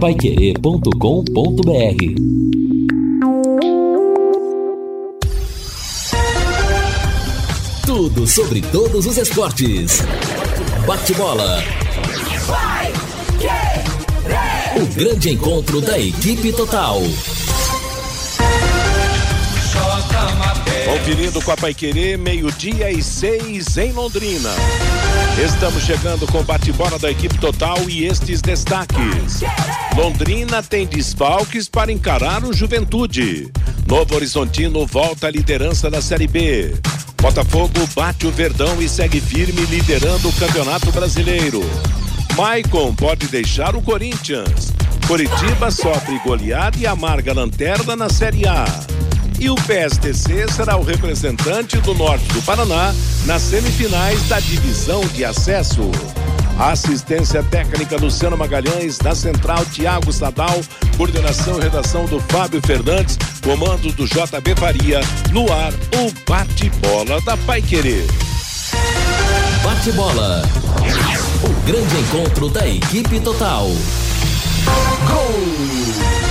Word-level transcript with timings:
paiquerê.com.br 0.00 0.86
Tudo 7.86 8.26
sobre 8.26 8.60
todos 8.60 9.06
os 9.06 9.16
esportes. 9.16 10.02
Bate-bola. 10.86 11.62
O 14.76 14.94
grande 14.94 15.30
encontro 15.30 15.80
da 15.80 15.98
equipe 15.98 16.52
total. 16.52 17.00
Conferindo 20.86 21.42
com 21.42 21.50
a 21.50 21.56
Paiquerê, 21.56 22.16
meio-dia 22.16 22.92
e 22.92 23.02
seis 23.02 23.76
em 23.76 23.90
Londrina. 23.90 24.50
Estamos 25.44 25.82
chegando 25.82 26.26
com 26.28 26.38
o 26.38 26.44
bate-bola 26.44 26.96
da 26.96 27.10
equipe 27.10 27.36
total 27.38 27.76
e 27.88 28.06
estes 28.06 28.40
destaques. 28.40 29.40
Londrina 29.96 30.62
tem 30.62 30.86
desfalques 30.86 31.68
para 31.68 31.90
encarar 31.90 32.44
o 32.44 32.52
Juventude. 32.52 33.50
Novo 33.84 34.14
Horizontino 34.14 34.86
volta 34.86 35.26
à 35.26 35.30
liderança 35.30 35.90
da 35.90 36.00
Série 36.00 36.28
B. 36.28 36.72
Botafogo 37.20 37.88
bate 37.94 38.26
o 38.26 38.30
Verdão 38.30 38.80
e 38.80 38.88
segue 38.88 39.20
firme 39.20 39.62
liderando 39.66 40.28
o 40.28 40.32
Campeonato 40.34 40.92
Brasileiro. 40.92 41.62
Maicon 42.36 42.94
pode 42.94 43.26
deixar 43.26 43.74
o 43.74 43.82
Corinthians. 43.82 44.72
Curitiba 45.08 45.68
sofre 45.70 46.18
goleada 46.20 46.78
e 46.78 46.86
amarga 46.86 47.32
lanterna 47.32 47.96
na 47.96 48.08
Série 48.08 48.46
A. 48.46 48.64
E 49.38 49.50
o 49.50 49.54
PSTC 49.54 50.50
será 50.50 50.76
o 50.76 50.82
representante 50.82 51.76
do 51.78 51.94
norte 51.94 52.26
do 52.28 52.40
Paraná 52.42 52.94
nas 53.26 53.42
semifinais 53.42 54.26
da 54.28 54.40
divisão 54.40 55.00
de 55.08 55.24
acesso. 55.24 55.90
Assistência 56.58 57.42
técnica 57.42 57.96
Luciano 57.96 58.36
Magalhães, 58.36 58.98
na 59.00 59.14
central 59.14 59.64
Tiago 59.66 60.10
Sadal, 60.10 60.58
coordenação 60.96 61.58
e 61.58 61.62
redação 61.62 62.06
do 62.06 62.18
Fábio 62.18 62.62
Fernandes, 62.64 63.18
comando 63.44 63.92
do 63.92 64.06
JB 64.06 64.56
Faria, 64.56 65.00
no 65.30 65.52
ar 65.52 65.72
o 65.72 66.10
bate-bola 66.26 67.20
da 67.20 67.36
Pai 67.36 67.60
Querer. 67.60 68.06
Bate-bola. 69.62 70.42
O 71.44 71.66
grande 71.66 71.96
encontro 71.98 72.48
da 72.48 72.66
equipe 72.66 73.20
total. 73.20 73.68
Gol! 75.06 76.25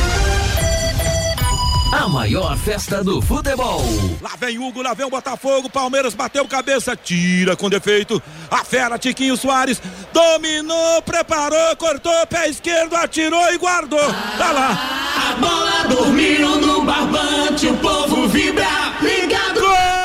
A 1.96 2.10
maior 2.10 2.58
festa 2.58 3.02
do 3.02 3.22
futebol. 3.22 3.82
Lá 4.22 4.32
vem 4.38 4.60
Hugo, 4.60 4.82
lá 4.82 4.94
vem 4.94 5.06
o 5.06 5.10
Botafogo. 5.10 5.70
Palmeiras 5.70 6.14
bateu 6.14 6.46
cabeça, 6.46 6.94
tira 6.94 7.56
com 7.56 7.70
defeito. 7.70 8.22
A 8.52 8.66
fera 8.66 9.00
Tiquinho 9.00 9.38
Soares 9.38 9.82
dominou, 10.12 11.02
preparou, 11.04 11.74
cortou, 11.78 12.28
pé 12.28 12.50
esquerdo, 12.50 12.98
atirou 12.98 13.50
e 13.54 13.58
guardou. 13.58 14.14
Tá 14.38 14.52
lá. 14.52 15.32
A 15.32 15.36
bola 15.36 15.96
dormiu 15.96 16.58
no 16.58 16.84
barbante, 16.84 17.68
o 17.68 17.78
povo 17.78 18.28
vibra. 18.28 18.68
Ligado. 19.02 19.62
Gol! 19.62 20.05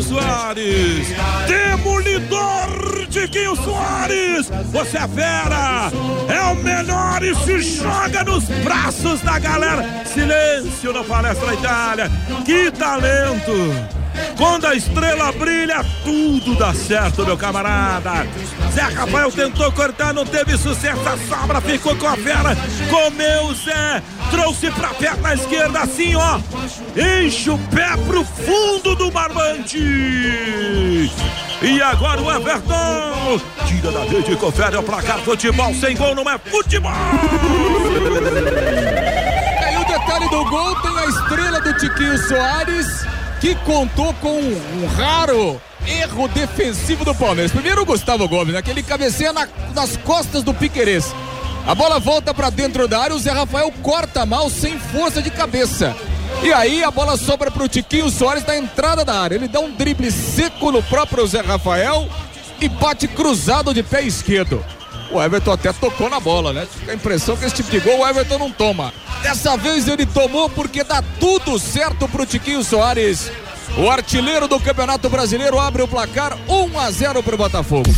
Tiquinho 0.00 0.02
Soares. 0.02 1.08
Demolidor 1.46 3.06
Tiquinho 3.10 3.56
Soares. 3.56 4.50
Você 4.72 4.96
é 4.96 5.08
fera. 5.08 5.90
É 6.28 6.40
o 6.52 6.54
melhor 6.56 7.22
e 7.22 7.34
se 7.34 7.60
joga 7.60 8.24
nos 8.24 8.44
braços 8.64 9.20
da 9.20 9.38
galera. 9.38 10.04
Silêncio 10.06 10.92
na 10.92 11.04
Palestra 11.04 11.54
Itália. 11.54 12.10
Que 12.44 12.70
talento. 12.70 13.52
Quando 14.36 14.66
a 14.66 14.74
estrela 14.74 15.32
brilha, 15.32 15.84
tudo 16.04 16.56
dá 16.56 16.72
certo, 16.72 17.24
meu 17.24 17.36
camarada. 17.36 18.26
Zé 18.72 18.82
Rafael 18.82 19.32
tentou 19.32 19.70
cortar, 19.72 20.14
não 20.14 20.24
teve 20.24 20.56
sucesso. 20.56 21.00
A 21.08 21.16
sobra 21.16 21.60
ficou 21.60 21.96
com 21.96 22.06
a 22.06 22.16
fera. 22.16 22.56
Comeu 22.88 23.54
Zé. 23.54 24.02
Trouxe 24.30 24.70
pra 24.70 24.88
perna 24.90 25.34
esquerda, 25.34 25.80
assim, 25.80 26.14
ó. 26.14 26.38
Enche 26.96 27.50
o 27.50 27.58
pé 27.58 27.96
pro 28.06 28.24
fundo 28.24 28.94
do 28.94 29.10
barbante. 29.10 29.78
E 31.62 31.82
agora 31.82 32.22
o 32.22 32.30
Everton. 32.30 33.40
Tira 33.66 33.92
da 33.92 34.00
rede 34.04 34.32
e 34.32 34.36
confere 34.36 34.76
o 34.76 34.82
placar. 34.82 35.18
Futebol 35.18 35.74
sem 35.74 35.96
gol 35.96 36.14
não 36.14 36.30
é 36.30 36.38
futebol. 36.38 36.92
Aí 39.66 39.76
o 39.76 39.84
detalhe 39.84 40.28
do 40.30 40.44
gol 40.48 40.76
tem 40.76 40.98
a 40.98 41.06
estrela 41.06 41.60
do 41.60 41.74
Tiquinho 41.74 42.16
Soares 42.18 43.04
que 43.40 43.54
contou 43.56 44.12
com 44.14 44.38
um 44.38 44.86
raro 44.96 45.60
erro 45.86 46.28
defensivo 46.28 47.04
do 47.04 47.14
Palmeiras. 47.14 47.52
Primeiro 47.52 47.82
o 47.82 47.86
Gustavo 47.86 48.28
Gomes, 48.28 48.54
aquele 48.54 48.82
cabeceia 48.82 49.32
na, 49.32 49.48
nas 49.74 49.96
costas 49.98 50.42
do 50.42 50.54
Piquerez. 50.54 51.14
A 51.66 51.74
bola 51.74 51.98
volta 51.98 52.32
para 52.32 52.50
dentro 52.50 52.88
da 52.88 53.00
área, 53.00 53.14
o 53.14 53.18
Zé 53.18 53.30
Rafael 53.30 53.72
corta 53.82 54.24
mal, 54.24 54.48
sem 54.48 54.78
força 54.78 55.20
de 55.20 55.30
cabeça. 55.30 55.94
E 56.42 56.52
aí 56.52 56.82
a 56.82 56.90
bola 56.90 57.16
sobra 57.16 57.50
para 57.50 57.62
o 57.62 57.68
Tiquinho 57.68 58.08
Soares 58.08 58.46
na 58.46 58.56
entrada 58.56 59.04
da 59.04 59.20
área. 59.20 59.34
Ele 59.34 59.46
dá 59.46 59.60
um 59.60 59.70
drible 59.70 60.10
seco 60.10 60.72
no 60.72 60.82
próprio 60.82 61.26
Zé 61.26 61.40
Rafael 61.40 62.08
e 62.60 62.68
bate 62.68 63.06
cruzado 63.06 63.74
de 63.74 63.82
pé 63.82 64.02
esquerdo. 64.02 64.64
O 65.10 65.20
Everton 65.20 65.52
até 65.52 65.72
tocou 65.72 66.08
na 66.08 66.20
bola, 66.20 66.52
né? 66.52 66.66
Fica 66.72 66.92
a 66.92 66.94
impressão 66.94 67.36
que 67.36 67.44
esse 67.44 67.56
tipo 67.56 67.70
de 67.70 67.80
gol 67.80 67.98
o 67.98 68.08
Everton 68.08 68.38
não 68.38 68.50
toma. 68.50 68.92
Dessa 69.22 69.56
vez 69.56 69.88
ele 69.88 70.06
tomou 70.06 70.48
porque 70.48 70.84
dá 70.84 71.02
tudo 71.18 71.58
certo 71.58 72.08
pro 72.08 72.24
Tiquinho 72.24 72.62
Soares. 72.62 73.30
O 73.78 73.88
artilheiro 73.90 74.48
do 74.48 74.58
Campeonato 74.60 75.08
Brasileiro 75.08 75.58
abre 75.58 75.82
o 75.82 75.88
placar 75.88 76.36
1 76.48 76.78
a 76.78 76.90
0 76.90 77.22
pro 77.22 77.36
Botafogo. 77.36 77.90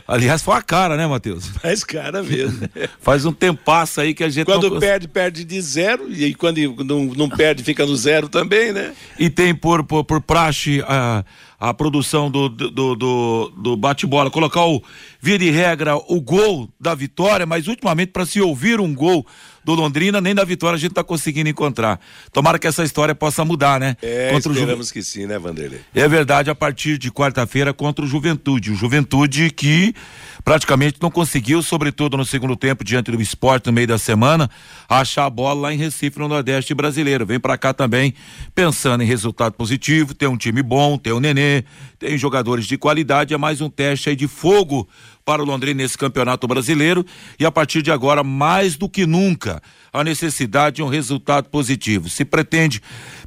Aliás, 0.08 0.40
foi 0.40 0.56
a 0.56 0.62
cara, 0.62 0.96
né, 0.96 1.06
Matheus? 1.06 1.48
Faz 1.60 1.84
cara 1.84 2.22
mesmo. 2.22 2.66
Faz 2.98 3.26
um 3.26 3.32
tempasso 3.32 4.00
aí 4.00 4.14
que 4.14 4.24
a 4.24 4.28
gente. 4.30 4.46
Quando 4.46 4.70
não... 4.70 4.80
perde, 4.80 5.06
perde 5.06 5.44
de 5.44 5.60
zero. 5.60 6.10
E 6.10 6.34
quando 6.34 6.56
não, 6.82 7.04
não 7.04 7.28
perde, 7.28 7.62
fica 7.62 7.84
no 7.84 7.94
zero 7.94 8.28
também, 8.28 8.72
né? 8.72 8.92
E 9.18 9.28
tem 9.28 9.54
por, 9.54 9.84
por, 9.84 10.02
por 10.02 10.22
praxe 10.22 10.82
a, 10.86 11.24
a 11.60 11.74
produção 11.74 12.30
do, 12.30 12.48
do, 12.48 12.96
do, 12.96 13.52
do 13.54 13.76
bate-bola, 13.76 14.30
colocar 14.30 14.64
o 14.64 14.82
via 15.20 15.38
de 15.38 15.50
regra 15.50 15.94
o 15.94 16.18
gol 16.18 16.70
da 16.80 16.94
vitória, 16.94 17.44
mas 17.44 17.68
ultimamente 17.68 18.12
para 18.12 18.24
se 18.24 18.40
ouvir 18.40 18.80
um 18.80 18.94
gol 18.94 19.26
do 19.62 19.74
Londrina, 19.74 20.22
nem 20.22 20.34
da 20.34 20.42
vitória 20.42 20.76
a 20.76 20.78
gente 20.78 20.94
tá 20.94 21.04
conseguindo 21.04 21.50
encontrar. 21.50 22.00
Tomara 22.32 22.58
que 22.58 22.66
essa 22.66 22.82
história 22.82 23.14
possa 23.14 23.44
mudar, 23.44 23.78
né? 23.78 23.94
É, 24.00 24.30
contra 24.30 24.52
esperamos 24.52 24.86
Ju... 24.86 24.92
que 24.94 25.02
sim, 25.02 25.26
né, 25.26 25.38
Vanderlei? 25.38 25.80
É 25.94 26.08
verdade, 26.08 26.48
a 26.48 26.54
partir 26.54 26.96
de 26.96 27.12
quarta-feira 27.12 27.74
contra 27.74 28.02
o 28.02 28.08
Juventude. 28.08 28.70
O 28.70 28.74
Juventude 28.74 29.50
que 29.50 29.94
praticamente 30.44 30.98
não 31.00 31.10
conseguiu, 31.10 31.62
sobretudo 31.62 32.16
no 32.16 32.24
segundo 32.24 32.56
tempo, 32.56 32.84
diante 32.84 33.10
do 33.10 33.20
esporte 33.20 33.66
no 33.66 33.72
meio 33.72 33.86
da 33.86 33.98
semana, 33.98 34.50
achar 34.88 35.26
a 35.26 35.30
bola 35.30 35.60
lá 35.60 35.74
em 35.74 35.76
Recife, 35.76 36.18
no 36.18 36.28
Nordeste 36.28 36.74
brasileiro. 36.74 37.26
Vem 37.26 37.38
para 37.38 37.58
cá 37.58 37.72
também 37.72 38.14
pensando 38.54 39.02
em 39.02 39.06
resultado 39.06 39.52
positivo, 39.52 40.14
tem 40.14 40.28
um 40.28 40.36
time 40.36 40.62
bom, 40.62 40.96
tem 40.96 41.12
o 41.12 41.20
Nenê, 41.20 41.64
tem 41.98 42.16
jogadores 42.16 42.66
de 42.66 42.76
qualidade, 42.78 43.34
é 43.34 43.38
mais 43.38 43.60
um 43.60 43.68
teste 43.68 44.08
aí 44.08 44.16
de 44.16 44.26
fogo 44.26 44.88
para 45.24 45.42
o 45.42 45.44
Londrina 45.44 45.82
nesse 45.82 45.96
campeonato 45.96 46.46
brasileiro 46.48 47.04
e 47.38 47.46
a 47.46 47.52
partir 47.52 47.82
de 47.82 47.90
agora, 47.92 48.24
mais 48.24 48.76
do 48.76 48.88
que 48.88 49.06
nunca, 49.06 49.62
a 49.92 50.02
necessidade 50.02 50.76
de 50.76 50.82
um 50.82 50.88
resultado 50.88 51.48
positivo. 51.48 52.08
Se 52.08 52.24
pretende, 52.24 52.82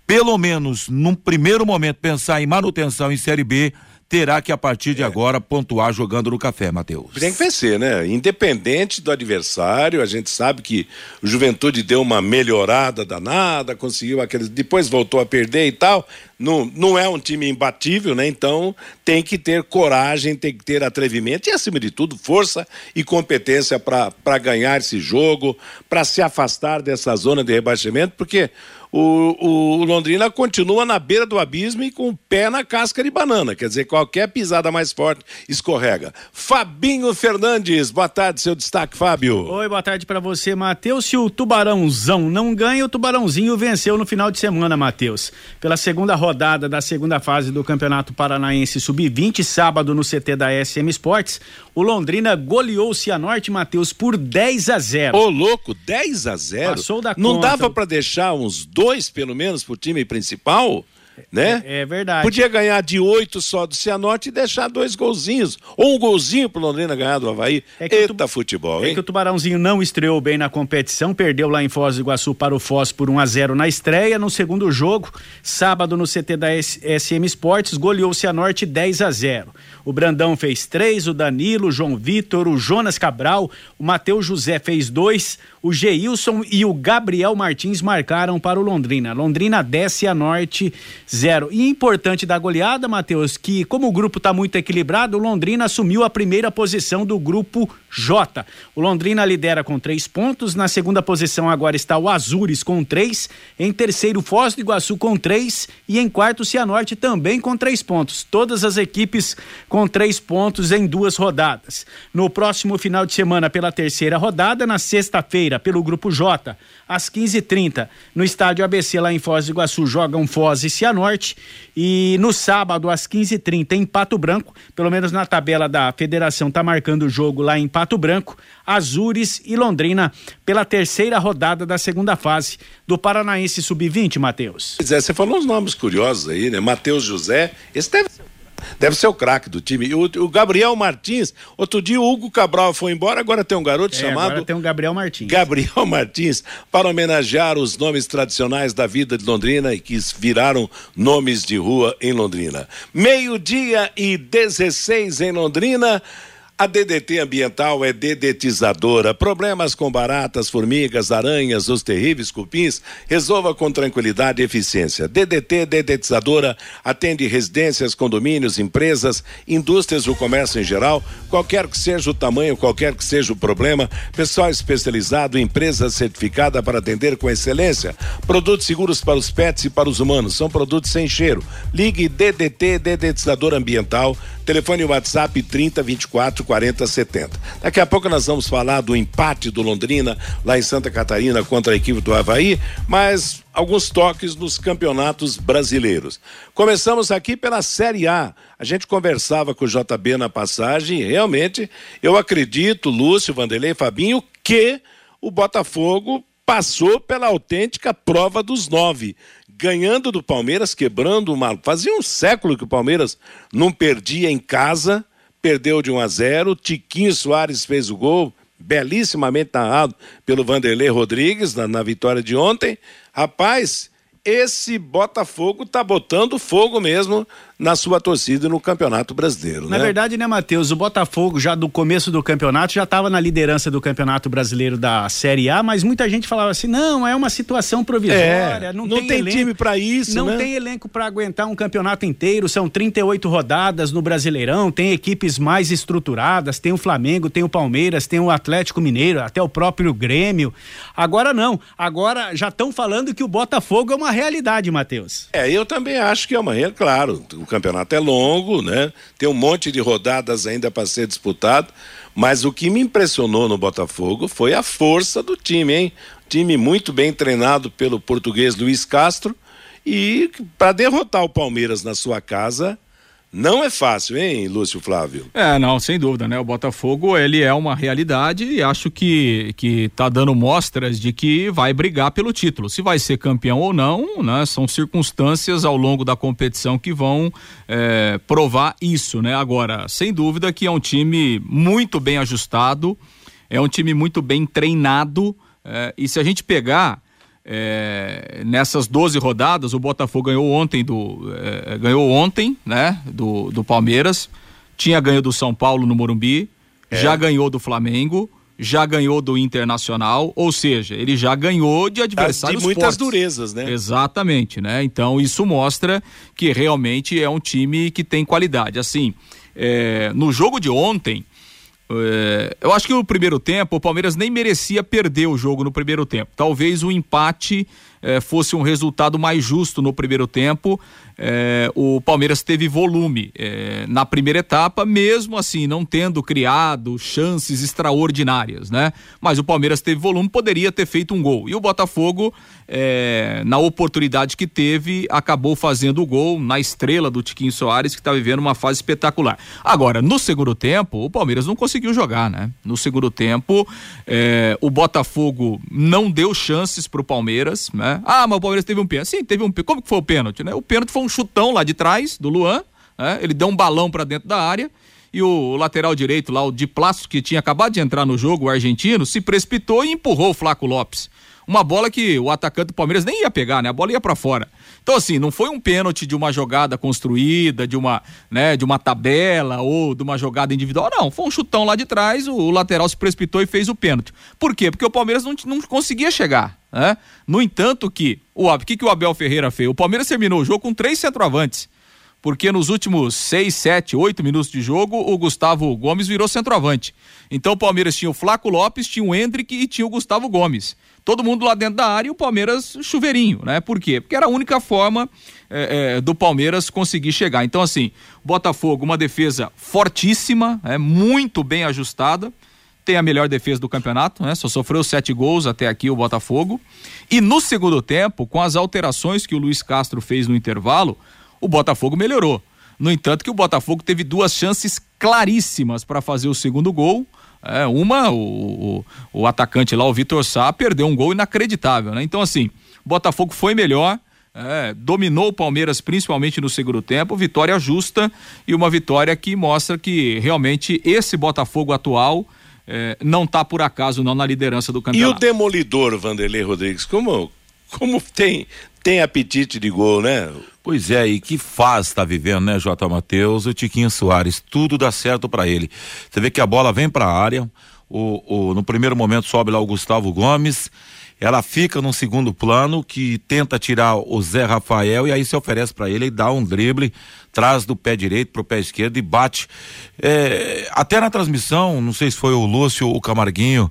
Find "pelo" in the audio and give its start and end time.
0.05-0.37, 59.09-59.33, 115.59-115.83, 124.75-124.91, 220.25-220.43, 267.69-267.99, 282.11-282.31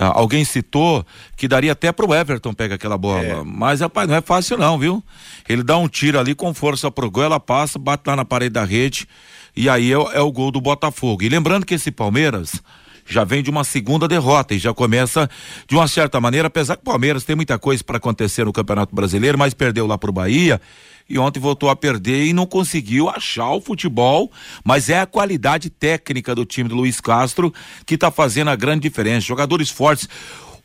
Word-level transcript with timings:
ah, 0.00 0.12
alguém 0.14 0.44
citou 0.44 1.04
que 1.36 1.48
daria 1.48 1.72
até 1.72 1.90
pro 1.90 2.14
Everton 2.14 2.54
pegar 2.54 2.76
aquela 2.76 2.96
bola. 2.96 3.20
É. 3.20 3.42
Mas, 3.44 3.80
rapaz, 3.80 4.08
não 4.08 4.14
é 4.14 4.20
fácil 4.20 4.56
não, 4.56 4.78
viu? 4.78 5.02
Ele 5.48 5.64
dá 5.64 5.76
um 5.76 5.88
tiro 5.88 6.20
ali 6.20 6.36
com 6.36 6.54
força 6.54 6.88
pro 6.88 7.10
gol, 7.10 7.24
ela 7.24 7.40
passa, 7.40 7.80
bate 7.80 8.04
lá 8.06 8.14
na 8.14 8.24
parede 8.24 8.52
da 8.52 8.64
rede 8.64 9.08
e 9.56 9.68
aí 9.68 9.92
é, 9.92 9.96
é 9.96 10.20
o 10.20 10.30
gol 10.30 10.52
do 10.52 10.60
Botafogo. 10.60 11.24
E 11.24 11.28
lembrando 11.28 11.66
que 11.66 11.74
esse 11.74 11.90
Palmeiras 11.90 12.62
já 13.04 13.24
vem 13.24 13.42
de 13.42 13.50
uma 13.50 13.64
segunda 13.64 14.06
derrota 14.06 14.54
e 14.54 14.58
já 14.58 14.72
começa 14.72 15.28
de 15.66 15.74
uma 15.74 15.88
certa 15.88 16.20
maneira, 16.20 16.46
apesar 16.46 16.76
que 16.76 16.82
o 16.82 16.84
Palmeiras 16.84 17.24
tem 17.24 17.34
muita 17.34 17.58
coisa 17.58 17.82
para 17.82 17.96
acontecer 17.96 18.44
no 18.44 18.52
Campeonato 18.52 18.94
Brasileiro, 18.94 19.36
mas 19.36 19.52
perdeu 19.52 19.84
lá 19.84 19.98
pro 19.98 20.12
Bahia 20.12 20.60
e 21.08 21.18
ontem 21.18 21.40
voltou 21.40 21.70
a 21.70 21.76
perder 21.76 22.26
e 22.26 22.32
não 22.32 22.46
conseguiu 22.46 23.08
achar 23.08 23.50
o 23.50 23.60
futebol, 23.60 24.30
mas 24.62 24.88
é 24.90 25.00
a 25.00 25.06
qualidade 25.06 25.70
técnica 25.70 26.34
do 26.34 26.44
time 26.44 26.68
do 26.68 26.74
Luiz 26.74 27.00
Castro 27.00 27.52
que 27.86 27.94
está 27.94 28.10
fazendo 28.10 28.48
a 28.48 28.56
grande 28.56 28.82
diferença. 28.82 29.26
Jogadores 29.26 29.70
fortes. 29.70 30.08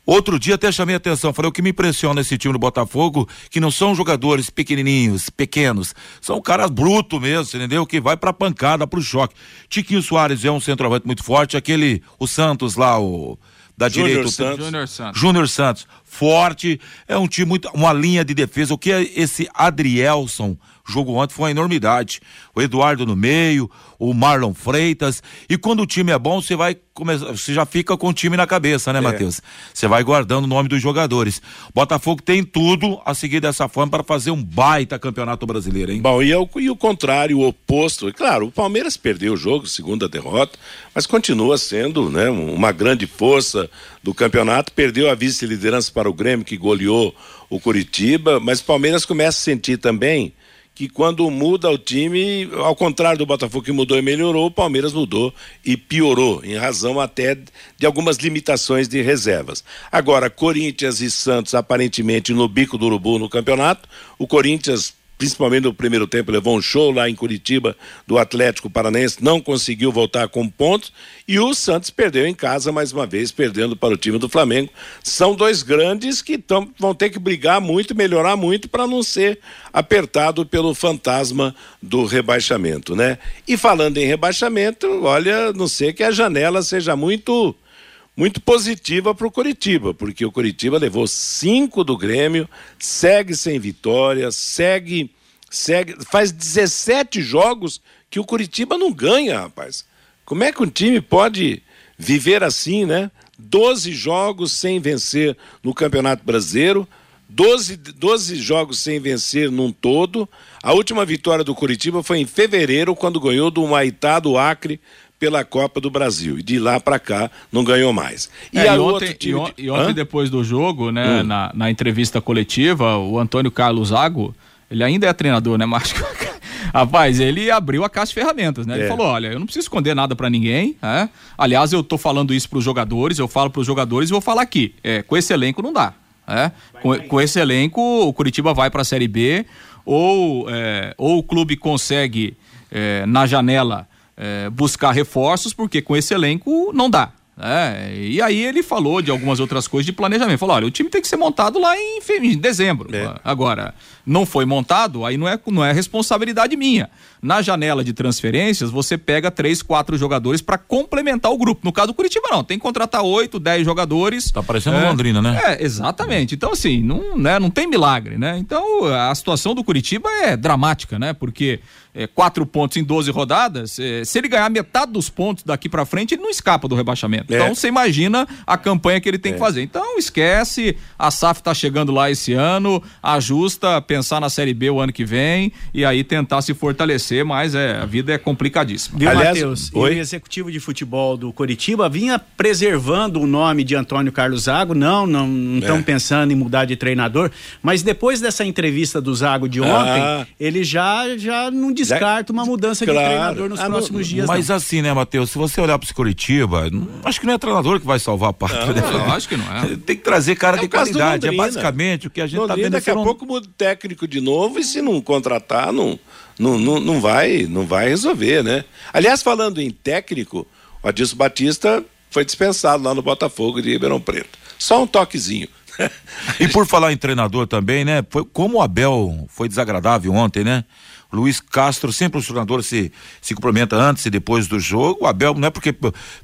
Outro 0.06 0.38
dia 0.38 0.56
até 0.56 0.70
chamei 0.70 0.94
a 0.94 0.98
atenção, 0.98 1.32
falei 1.32 1.48
o 1.48 1.52
que 1.52 1.62
me 1.62 1.70
impressiona 1.70 2.20
esse 2.20 2.36
time 2.36 2.52
do 2.52 2.58
Botafogo, 2.58 3.26
que 3.48 3.58
não 3.58 3.70
são 3.70 3.94
jogadores 3.94 4.50
pequenininhos, 4.50 5.30
pequenos, 5.30 5.94
são 6.20 6.42
caras 6.42 6.70
brutos 6.70 7.18
mesmo, 7.18 7.58
entendeu? 7.58 7.86
Que 7.86 8.02
vai 8.02 8.14
pra 8.14 8.30
pancada, 8.30 8.86
pro 8.86 9.00
choque. 9.00 9.34
Tiquinho 9.66 10.02
Soares 10.02 10.44
é 10.44 10.50
um 10.50 10.60
centroavante 10.60 11.06
muito 11.06 11.24
forte, 11.24 11.56
aquele, 11.56 12.02
o 12.18 12.26
Santos 12.26 12.76
lá, 12.76 13.00
o 13.00 13.38
da 13.76 13.88
Júnior 13.88 14.08
direita. 14.08 14.30
Santos. 14.30 14.64
Júnior 14.64 14.88
Santos. 14.88 15.20
Júnior 15.20 15.48
Santos. 15.48 15.86
Forte, 16.14 16.80
é 17.08 17.18
um 17.18 17.26
time 17.26 17.46
muito, 17.46 17.68
uma 17.74 17.92
linha 17.92 18.24
de 18.24 18.34
defesa. 18.34 18.72
O 18.72 18.78
que 18.78 18.92
é 18.92 19.02
esse 19.02 19.48
Adrielson 19.52 20.56
jogo 20.86 21.14
ontem 21.14 21.34
foi 21.34 21.44
uma 21.44 21.50
enormidade. 21.50 22.20
O 22.54 22.60
Eduardo 22.60 23.06
no 23.06 23.16
meio, 23.16 23.70
o 23.98 24.12
Marlon 24.12 24.52
Freitas. 24.52 25.22
E 25.48 25.56
quando 25.56 25.80
o 25.80 25.86
time 25.86 26.12
é 26.12 26.18
bom, 26.18 26.42
você 26.42 26.54
vai 26.54 26.76
começar, 26.92 27.26
você 27.26 27.54
já 27.54 27.64
fica 27.64 27.96
com 27.96 28.08
o 28.08 28.12
time 28.12 28.36
na 28.36 28.46
cabeça, 28.46 28.92
né, 28.92 28.98
é. 28.98 29.02
Matheus? 29.02 29.40
Você 29.72 29.88
vai 29.88 30.02
guardando 30.04 30.44
o 30.44 30.46
nome 30.46 30.68
dos 30.68 30.82
jogadores. 30.82 31.40
Botafogo 31.74 32.22
tem 32.22 32.44
tudo 32.44 33.00
a 33.04 33.14
seguir 33.14 33.40
dessa 33.40 33.66
forma 33.66 33.90
para 33.90 34.04
fazer 34.04 34.30
um 34.30 34.42
baita 34.42 34.98
campeonato 34.98 35.46
brasileiro, 35.46 35.90
hein? 35.90 36.00
Bom, 36.02 36.22
e, 36.22 36.30
é 36.30 36.38
o, 36.38 36.48
e 36.56 36.68
o 36.68 36.76
contrário, 36.76 37.38
o 37.38 37.48
oposto. 37.48 38.12
Claro, 38.12 38.46
o 38.46 38.52
Palmeiras 38.52 38.96
perdeu 38.96 39.32
o 39.32 39.36
jogo, 39.36 39.66
segunda 39.66 40.08
derrota, 40.08 40.58
mas 40.94 41.06
continua 41.06 41.56
sendo, 41.56 42.10
né, 42.10 42.28
uma 42.28 42.72
grande 42.72 43.06
força 43.06 43.68
do 44.02 44.14
campeonato. 44.14 44.72
Perdeu 44.72 45.10
a 45.10 45.14
vice-liderança 45.14 45.90
para 45.90 46.08
o 46.08 46.14
Grêmio, 46.14 46.44
que 46.44 46.56
goleou 46.56 47.14
o 47.48 47.58
Curitiba, 47.58 48.38
mas 48.38 48.60
o 48.60 48.64
Palmeiras 48.64 49.04
começa 49.04 49.38
a 49.38 49.42
sentir 49.42 49.78
também 49.78 50.32
que 50.74 50.88
quando 50.88 51.30
muda 51.30 51.70
o 51.70 51.78
time, 51.78 52.50
ao 52.54 52.74
contrário 52.74 53.18
do 53.18 53.26
Botafogo 53.26 53.64
que 53.64 53.70
mudou 53.70 53.96
e 53.96 54.02
melhorou, 54.02 54.46
o 54.46 54.50
Palmeiras 54.50 54.92
mudou 54.92 55.32
e 55.64 55.76
piorou, 55.76 56.44
em 56.44 56.56
razão 56.56 56.98
até 56.98 57.38
de 57.78 57.86
algumas 57.86 58.16
limitações 58.16 58.88
de 58.88 59.00
reservas. 59.00 59.62
Agora, 59.90 60.28
Corinthians 60.28 61.00
e 61.00 61.10
Santos 61.10 61.54
aparentemente 61.54 62.32
no 62.32 62.48
bico 62.48 62.76
do 62.76 62.86
urubu 62.86 63.18
no 63.18 63.28
campeonato, 63.28 63.88
o 64.18 64.26
Corinthians 64.26 64.94
principalmente 65.16 65.64
no 65.64 65.74
primeiro 65.74 66.06
tempo, 66.06 66.32
levou 66.32 66.56
um 66.56 66.62
show 66.62 66.90
lá 66.90 67.08
em 67.08 67.14
Curitiba 67.14 67.76
do 68.06 68.18
Atlético 68.18 68.68
Paranaense, 68.68 69.22
não 69.22 69.40
conseguiu 69.40 69.92
voltar 69.92 70.28
com 70.28 70.48
pontos 70.48 70.92
e 71.26 71.38
o 71.38 71.54
Santos 71.54 71.90
perdeu 71.90 72.26
em 72.26 72.34
casa 72.34 72.72
mais 72.72 72.92
uma 72.92 73.06
vez, 73.06 73.30
perdendo 73.30 73.76
para 73.76 73.94
o 73.94 73.96
time 73.96 74.18
do 74.18 74.28
Flamengo. 74.28 74.70
São 75.02 75.34
dois 75.34 75.62
grandes 75.62 76.20
que 76.20 76.36
tão, 76.36 76.68
vão 76.78 76.94
ter 76.94 77.10
que 77.10 77.18
brigar 77.18 77.60
muito, 77.60 77.94
melhorar 77.94 78.36
muito 78.36 78.68
para 78.68 78.86
não 78.86 79.02
ser 79.02 79.38
apertado 79.72 80.44
pelo 80.44 80.74
fantasma 80.74 81.54
do 81.80 82.04
rebaixamento, 82.04 82.94
né? 82.94 83.18
E 83.46 83.56
falando 83.56 83.98
em 83.98 84.06
rebaixamento, 84.06 84.86
olha, 85.04 85.52
não 85.52 85.68
sei 85.68 85.92
que 85.92 86.02
a 86.02 86.10
janela 86.10 86.62
seja 86.62 86.96
muito 86.96 87.54
muito 88.16 88.40
positiva 88.40 89.14
para 89.14 89.26
o 89.26 89.30
Curitiba, 89.30 89.92
porque 89.92 90.24
o 90.24 90.30
Curitiba 90.30 90.78
levou 90.78 91.06
cinco 91.06 91.82
do 91.82 91.96
Grêmio, 91.96 92.48
segue 92.78 93.34
sem 93.34 93.58
vitória, 93.58 94.30
segue, 94.30 95.10
segue, 95.50 95.96
faz 96.04 96.30
17 96.30 97.20
jogos 97.22 97.80
que 98.08 98.20
o 98.20 98.24
Curitiba 98.24 98.78
não 98.78 98.92
ganha, 98.92 99.40
rapaz. 99.40 99.84
Como 100.24 100.44
é 100.44 100.52
que 100.52 100.62
um 100.62 100.70
time 100.70 101.00
pode 101.00 101.62
viver 101.98 102.42
assim, 102.44 102.84
né? 102.84 103.10
12 103.38 103.92
jogos 103.92 104.52
sem 104.52 104.78
vencer 104.78 105.36
no 105.62 105.74
Campeonato 105.74 106.24
Brasileiro, 106.24 106.88
12, 107.28 107.76
12 107.76 108.36
jogos 108.36 108.78
sem 108.78 109.00
vencer 109.00 109.50
num 109.50 109.72
todo. 109.72 110.28
A 110.62 110.72
última 110.72 111.04
vitória 111.04 111.42
do 111.42 111.54
Curitiba 111.54 112.02
foi 112.02 112.18
em 112.18 112.26
fevereiro, 112.26 112.94
quando 112.94 113.18
ganhou 113.18 113.50
do 113.50 113.66
Maitá 113.66 114.20
do 114.20 114.38
Acre 114.38 114.80
pela 115.24 115.42
Copa 115.42 115.80
do 115.80 115.88
Brasil. 115.88 116.38
E 116.38 116.42
de 116.42 116.58
lá 116.58 116.78
para 116.78 116.98
cá 116.98 117.30
não 117.50 117.64
ganhou 117.64 117.94
mais. 117.94 118.28
E, 118.52 118.58
é, 118.58 118.66
e 118.66 118.78
ontem, 118.78 119.16
e, 119.22 119.34
on, 119.34 119.50
e 119.56 119.70
ontem 119.70 119.94
depois 119.94 120.28
do 120.28 120.44
jogo, 120.44 120.90
né, 120.90 121.22
hum. 121.22 121.24
na, 121.24 121.50
na 121.54 121.70
entrevista 121.70 122.20
coletiva, 122.20 122.98
o 122.98 123.18
Antônio 123.18 123.50
Carlos 123.50 123.88
Zago, 123.88 124.34
ele 124.70 124.84
ainda 124.84 125.06
é 125.06 125.12
treinador, 125.14 125.56
né, 125.56 125.64
Márcio? 125.66 125.96
Rapaz, 126.74 127.20
ele 127.20 127.50
abriu 127.50 127.84
a 127.84 127.88
caixa 127.88 128.10
de 128.10 128.14
ferramentas, 128.14 128.66
né? 128.66 128.74
Ele 128.74 128.84
é. 128.84 128.88
falou: 128.88 129.06
olha, 129.06 129.28
eu 129.28 129.38
não 129.38 129.46
preciso 129.46 129.64
esconder 129.64 129.94
nada 129.94 130.14
para 130.14 130.28
ninguém. 130.28 130.76
né? 130.82 131.08
Aliás, 131.38 131.72
eu 131.72 131.82
tô 131.82 131.96
falando 131.96 132.34
isso 132.34 132.48
para 132.50 132.58
os 132.58 132.64
jogadores, 132.64 133.18
eu 133.18 133.28
falo 133.28 133.48
para 133.48 133.60
os 133.60 133.66
jogadores 133.66 134.10
e 134.10 134.12
vou 134.12 134.20
falar 134.20 134.42
aqui. 134.42 134.74
É, 134.82 135.00
com 135.00 135.16
esse 135.16 135.32
elenco 135.32 135.62
não 135.62 135.72
dá. 135.72 135.94
É? 136.26 136.50
Com, 136.82 136.98
com, 137.00 137.20
esse 137.20 137.38
elenco, 137.38 137.80
o 137.80 138.12
Curitiba 138.12 138.52
vai 138.52 138.70
para 138.70 138.82
a 138.82 138.84
Série 138.84 139.06
B, 139.06 139.46
ou, 139.84 140.50
é, 140.50 140.94
ou 140.98 141.18
o 141.18 141.22
clube 141.22 141.56
consegue, 141.56 142.36
é, 142.72 143.06
na 143.06 143.26
janela, 143.26 143.86
é, 144.16 144.48
buscar 144.50 144.92
reforços, 144.92 145.52
porque 145.52 145.82
com 145.82 145.96
esse 145.96 146.14
elenco 146.14 146.72
não 146.72 146.88
dá. 146.88 147.12
É, 147.36 147.92
e 147.96 148.22
aí 148.22 148.40
ele 148.40 148.62
falou 148.62 149.02
de 149.02 149.10
algumas 149.10 149.40
outras 149.40 149.66
coisas 149.66 149.84
de 149.84 149.92
planejamento. 149.92 150.38
Falou: 150.38 150.54
olha, 150.54 150.66
o 150.66 150.70
time 150.70 150.88
tem 150.88 151.02
que 151.02 151.08
ser 151.08 151.16
montado 151.16 151.58
lá 151.58 151.76
em, 151.76 152.00
em 152.22 152.38
dezembro. 152.38 152.94
É. 152.94 153.12
Agora, 153.24 153.74
não 154.06 154.24
foi 154.24 154.44
montado, 154.44 155.04
aí 155.04 155.16
não 155.16 155.26
é, 155.26 155.38
não 155.48 155.64
é 155.64 155.72
responsabilidade 155.72 156.56
minha. 156.56 156.88
Na 157.24 157.40
janela 157.40 157.82
de 157.82 157.94
transferências, 157.94 158.70
você 158.70 158.98
pega 158.98 159.30
três, 159.30 159.62
quatro 159.62 159.96
jogadores 159.96 160.42
para 160.42 160.58
complementar 160.58 161.32
o 161.32 161.38
grupo. 161.38 161.62
No 161.64 161.72
caso 161.72 161.86
do 161.86 161.94
Curitiba, 161.94 162.28
não. 162.30 162.44
Tem 162.44 162.58
que 162.58 162.62
contratar 162.62 163.02
oito, 163.02 163.40
dez 163.40 163.64
jogadores. 163.64 164.30
Tá 164.30 164.42
parecendo 164.42 164.76
é, 164.76 164.90
Londrina, 164.90 165.22
né? 165.22 165.40
É, 165.42 165.64
exatamente. 165.64 166.34
Então, 166.34 166.52
assim, 166.52 166.82
não, 166.82 167.16
né, 167.16 167.38
não 167.38 167.48
tem 167.48 167.66
milagre, 167.66 168.18
né? 168.18 168.36
Então, 168.36 168.84
a 168.84 169.14
situação 169.14 169.54
do 169.54 169.64
Curitiba 169.64 170.06
é 170.22 170.36
dramática, 170.36 170.98
né? 170.98 171.14
Porque 171.14 171.60
é, 171.94 172.08
quatro 172.08 172.44
pontos 172.44 172.76
em 172.76 172.82
12 172.82 173.10
rodadas, 173.12 173.78
é, 173.78 174.04
se 174.04 174.18
ele 174.18 174.26
ganhar 174.26 174.50
metade 174.50 174.90
dos 174.90 175.08
pontos 175.08 175.44
daqui 175.44 175.68
para 175.68 175.86
frente, 175.86 176.14
ele 176.14 176.22
não 176.22 176.30
escapa 176.30 176.66
do 176.66 176.74
rebaixamento. 176.74 177.32
É. 177.32 177.36
Então 177.36 177.54
você 177.54 177.68
imagina 177.68 178.26
a 178.44 178.58
campanha 178.58 179.00
que 179.00 179.08
ele 179.08 179.18
tem 179.18 179.32
que 179.32 179.38
é. 179.38 179.40
fazer. 179.40 179.62
Então 179.62 179.96
esquece, 179.96 180.76
a 180.98 181.10
SAF 181.10 181.40
tá 181.40 181.54
chegando 181.54 181.92
lá 181.92 182.10
esse 182.10 182.32
ano, 182.32 182.82
ajusta, 183.00 183.80
pensar 183.80 184.20
na 184.20 184.28
Série 184.28 184.52
B 184.52 184.70
o 184.70 184.80
ano 184.80 184.92
que 184.92 185.04
vem 185.04 185.52
e 185.72 185.84
aí 185.84 186.02
tentar 186.02 186.42
se 186.42 186.52
fortalecer, 186.52 187.13
mas 187.22 187.54
é, 187.54 187.76
a 187.76 187.84
vida 187.84 188.12
é 188.12 188.18
complicadíssima. 188.18 188.98
Viu, 188.98 189.14
Matheus? 189.14 189.70
o 189.72 189.86
executivo 189.86 190.50
de 190.50 190.58
futebol 190.58 191.16
do 191.16 191.32
Coritiba 191.32 191.88
vinha 191.88 192.18
preservando 192.18 193.20
o 193.20 193.26
nome 193.26 193.62
de 193.62 193.76
Antônio 193.76 194.10
Carlos 194.10 194.42
Zago, 194.44 194.74
não, 194.74 195.06
não 195.06 195.58
estão 195.58 195.76
é. 195.76 195.82
pensando 195.82 196.32
em 196.32 196.36
mudar 196.36 196.64
de 196.64 196.76
treinador, 196.76 197.30
mas 197.62 197.82
depois 197.82 198.20
dessa 198.20 198.44
entrevista 198.44 199.00
do 199.00 199.14
Zago 199.14 199.48
de 199.48 199.60
ontem, 199.60 200.00
ah. 200.00 200.26
ele 200.40 200.64
já, 200.64 201.16
já 201.16 201.50
não 201.50 201.72
descarta 201.72 202.32
uma 202.32 202.44
mudança 202.44 202.84
claro. 202.84 203.00
de 203.00 203.04
treinador 203.04 203.48
nos 203.48 203.60
ah, 203.60 203.66
próximos 203.66 204.08
no, 204.08 204.14
dias. 204.14 204.26
Mas 204.26 204.48
não. 204.48 204.56
assim, 204.56 204.82
né, 204.82 204.92
Matheus, 204.92 205.30
se 205.30 205.38
você 205.38 205.60
olhar 205.60 205.78
para 205.78 205.86
esse 205.86 205.94
Curitiba, 205.94 206.70
acho 207.04 207.20
que 207.20 207.26
não 207.26 207.34
é 207.34 207.38
treinador 207.38 207.78
que 207.80 207.86
vai 207.86 207.98
salvar 207.98 208.30
a 208.30 208.32
pátria. 208.32 208.64
Não, 208.74 209.12
acho 209.12 209.28
que 209.28 209.36
não 209.36 209.44
é. 209.44 209.76
Tem 209.84 209.96
que 209.96 210.02
trazer 210.02 210.36
cara 210.36 210.56
é 210.56 210.60
de 210.60 210.68
qualidade. 210.68 211.26
É 211.26 211.32
basicamente 211.32 212.06
o 212.06 212.10
que 212.10 212.20
a 212.20 212.26
gente 212.26 212.40
está 212.40 212.54
vendo. 212.54 212.70
Daqui 212.70 212.90
a 212.90 212.94
pouco 212.94 213.26
muda 213.26 213.46
técnico 213.56 214.06
de 214.06 214.20
novo 214.20 214.58
e 214.58 214.64
se 214.64 214.80
não 214.80 215.00
contratar, 215.00 215.72
não, 215.72 215.98
não, 216.38 216.58
não, 216.58 216.80
não, 216.80 217.00
vai, 217.00 217.46
não 217.48 217.66
vai 217.66 217.88
resolver, 217.88 218.42
né? 218.42 218.64
Aliás, 218.92 219.22
falando 219.22 219.60
em 219.60 219.70
técnico, 219.70 220.46
o 220.82 220.88
Adilson 220.88 221.16
Batista 221.16 221.84
foi 222.10 222.24
dispensado 222.24 222.82
lá 222.82 222.94
no 222.94 223.02
Botafogo 223.02 223.60
de 223.60 223.70
Ribeirão 223.70 224.00
Preto. 224.00 224.38
Só 224.58 224.82
um 224.82 224.86
toquezinho. 224.86 225.48
e 226.38 226.48
por 226.48 226.66
falar 226.66 226.92
em 226.92 226.96
treinador 226.96 227.46
também, 227.46 227.84
né? 227.84 228.04
Foi, 228.08 228.24
como 228.24 228.58
o 228.58 228.62
Abel 228.62 229.26
foi 229.28 229.48
desagradável 229.48 230.12
ontem, 230.12 230.44
né? 230.44 230.64
Luiz 231.14 231.40
Castro, 231.40 231.92
sempre 231.92 232.18
o 232.18 232.22
treinador 232.22 232.62
se, 232.62 232.92
se 233.20 233.34
cumprimenta 233.34 233.76
antes 233.76 234.04
e 234.06 234.10
depois 234.10 234.46
do 234.46 234.58
jogo. 234.58 235.04
O 235.04 235.06
Abel, 235.06 235.34
não 235.34 235.48
é 235.48 235.50
porque. 235.50 235.74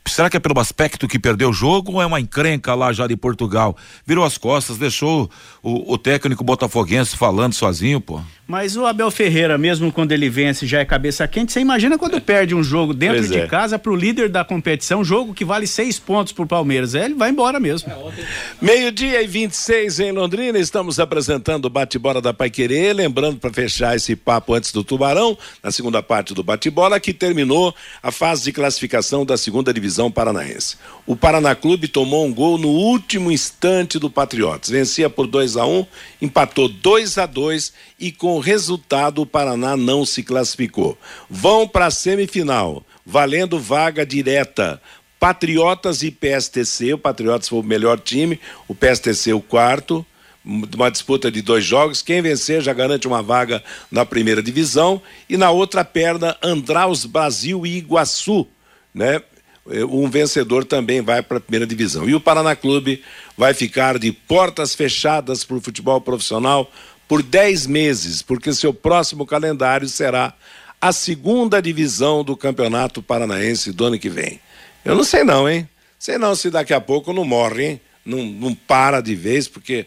Será 0.06 0.28
que 0.28 0.36
é 0.36 0.40
pelo 0.40 0.58
aspecto 0.58 1.06
que 1.06 1.18
perdeu 1.18 1.50
o 1.50 1.52
jogo 1.52 1.92
ou 1.92 2.02
é 2.02 2.06
uma 2.06 2.20
encrenca 2.20 2.74
lá 2.74 2.92
já 2.92 3.06
de 3.06 3.16
Portugal? 3.16 3.76
Virou 4.06 4.24
as 4.24 4.36
costas, 4.36 4.76
deixou 4.76 5.30
o, 5.62 5.94
o 5.94 5.98
técnico 5.98 6.42
botafoguense 6.44 7.16
falando 7.16 7.54
sozinho, 7.54 8.00
pô. 8.00 8.20
Mas 8.50 8.76
o 8.76 8.84
Abel 8.84 9.12
Ferreira, 9.12 9.56
mesmo 9.56 9.92
quando 9.92 10.10
ele 10.10 10.28
vence, 10.28 10.66
já 10.66 10.80
é 10.80 10.84
cabeça 10.84 11.26
quente. 11.28 11.52
Você 11.52 11.60
imagina 11.60 11.96
quando 11.96 12.16
é. 12.16 12.20
perde 12.20 12.52
um 12.52 12.64
jogo 12.64 12.92
dentro 12.92 13.18
pois 13.18 13.30
de 13.30 13.38
é. 13.38 13.46
casa 13.46 13.78
para 13.78 13.92
o 13.92 13.94
líder 13.94 14.28
da 14.28 14.44
competição, 14.44 15.04
jogo 15.04 15.32
que 15.32 15.44
vale 15.44 15.68
seis 15.68 16.00
pontos 16.00 16.32
para 16.32 16.42
o 16.42 16.48
Palmeiras. 16.48 16.96
É, 16.96 17.04
ele 17.04 17.14
vai 17.14 17.30
embora 17.30 17.60
mesmo. 17.60 17.92
É, 17.92 18.24
Meio-dia 18.60 19.22
e 19.22 19.26
26 19.28 20.00
em 20.00 20.10
Londrina, 20.10 20.58
estamos 20.58 20.98
apresentando 20.98 21.66
o 21.66 21.70
bate-bola 21.70 22.20
da 22.20 22.34
Paiquerê. 22.34 22.92
Lembrando 22.92 23.38
para 23.38 23.52
fechar 23.52 23.94
esse 23.94 24.16
papo 24.16 24.52
antes 24.52 24.72
do 24.72 24.79
Tubarão, 24.84 25.36
na 25.62 25.70
segunda 25.70 26.02
parte 26.02 26.34
do 26.34 26.42
bate-bola, 26.42 27.00
que 27.00 27.12
terminou 27.12 27.74
a 28.02 28.10
fase 28.10 28.44
de 28.44 28.52
classificação 28.52 29.24
da 29.24 29.36
segunda 29.36 29.72
divisão 29.72 30.10
paranaense. 30.10 30.76
O 31.06 31.16
Paraná 31.16 31.54
Clube 31.54 31.88
tomou 31.88 32.26
um 32.26 32.32
gol 32.32 32.58
no 32.58 32.68
último 32.68 33.30
instante 33.30 33.98
do 33.98 34.10
Patriotas. 34.10 34.70
Vencia 34.70 35.10
por 35.10 35.26
2 35.26 35.56
a 35.56 35.66
1 35.66 35.78
um, 35.78 35.86
empatou 36.20 36.68
2 36.68 37.18
a 37.18 37.26
2 37.26 37.72
e 37.98 38.10
com 38.12 38.36
o 38.36 38.40
resultado 38.40 39.22
o 39.22 39.26
Paraná 39.26 39.76
não 39.76 40.04
se 40.04 40.22
classificou. 40.22 40.96
Vão 41.28 41.66
para 41.66 41.86
a 41.86 41.90
semifinal, 41.90 42.82
valendo 43.04 43.58
vaga 43.58 44.04
direta. 44.06 44.80
Patriotas 45.18 46.02
e 46.02 46.10
PSTC, 46.10 46.94
o 46.94 46.98
Patriotas 46.98 47.46
foi 47.46 47.58
o 47.58 47.62
melhor 47.62 48.00
time, 48.00 48.40
o 48.66 48.74
PSTC 48.74 49.34
o 49.34 49.40
quarto, 49.42 50.04
uma 50.44 50.90
disputa 50.90 51.30
de 51.30 51.42
dois 51.42 51.64
jogos. 51.64 52.02
Quem 52.02 52.22
vencer 52.22 52.62
já 52.62 52.72
garante 52.72 53.06
uma 53.06 53.22
vaga 53.22 53.62
na 53.90 54.04
primeira 54.06 54.42
divisão. 54.42 55.00
E 55.28 55.36
na 55.36 55.50
outra 55.50 55.84
perna, 55.84 56.36
Andraus 56.42 57.04
Brasil 57.04 57.66
e 57.66 57.78
Iguaçu, 57.78 58.46
né? 58.94 59.22
Um 59.66 60.08
vencedor 60.08 60.64
também 60.64 61.00
vai 61.00 61.22
para 61.22 61.36
a 61.36 61.40
primeira 61.40 61.66
divisão. 61.66 62.08
E 62.08 62.14
o 62.14 62.20
Paraná 62.20 62.56
Clube 62.56 63.02
vai 63.36 63.54
ficar 63.54 63.98
de 63.98 64.10
portas 64.10 64.74
fechadas 64.74 65.44
para 65.44 65.56
o 65.56 65.60
futebol 65.60 66.00
profissional 66.00 66.70
por 67.06 67.22
10 67.22 67.66
meses, 67.66 68.22
porque 68.22 68.52
seu 68.52 68.72
próximo 68.72 69.26
calendário 69.26 69.88
será 69.88 70.32
a 70.80 70.92
segunda 70.92 71.60
divisão 71.60 72.24
do 72.24 72.36
Campeonato 72.36 73.02
Paranaense 73.02 73.70
do 73.70 73.84
ano 73.84 73.98
que 73.98 74.08
vem. 74.08 74.40
Eu 74.84 74.94
não 74.94 75.04
sei 75.04 75.22
não, 75.22 75.48
hein? 75.48 75.68
Sei 75.98 76.16
não 76.16 76.34
se 76.34 76.50
daqui 76.50 76.72
a 76.72 76.80
pouco 76.80 77.12
não 77.12 77.24
morre, 77.24 77.66
hein? 77.66 77.80
Não, 78.04 78.24
não 78.24 78.54
para 78.54 79.00
de 79.02 79.14
vez, 79.14 79.46
porque 79.46 79.86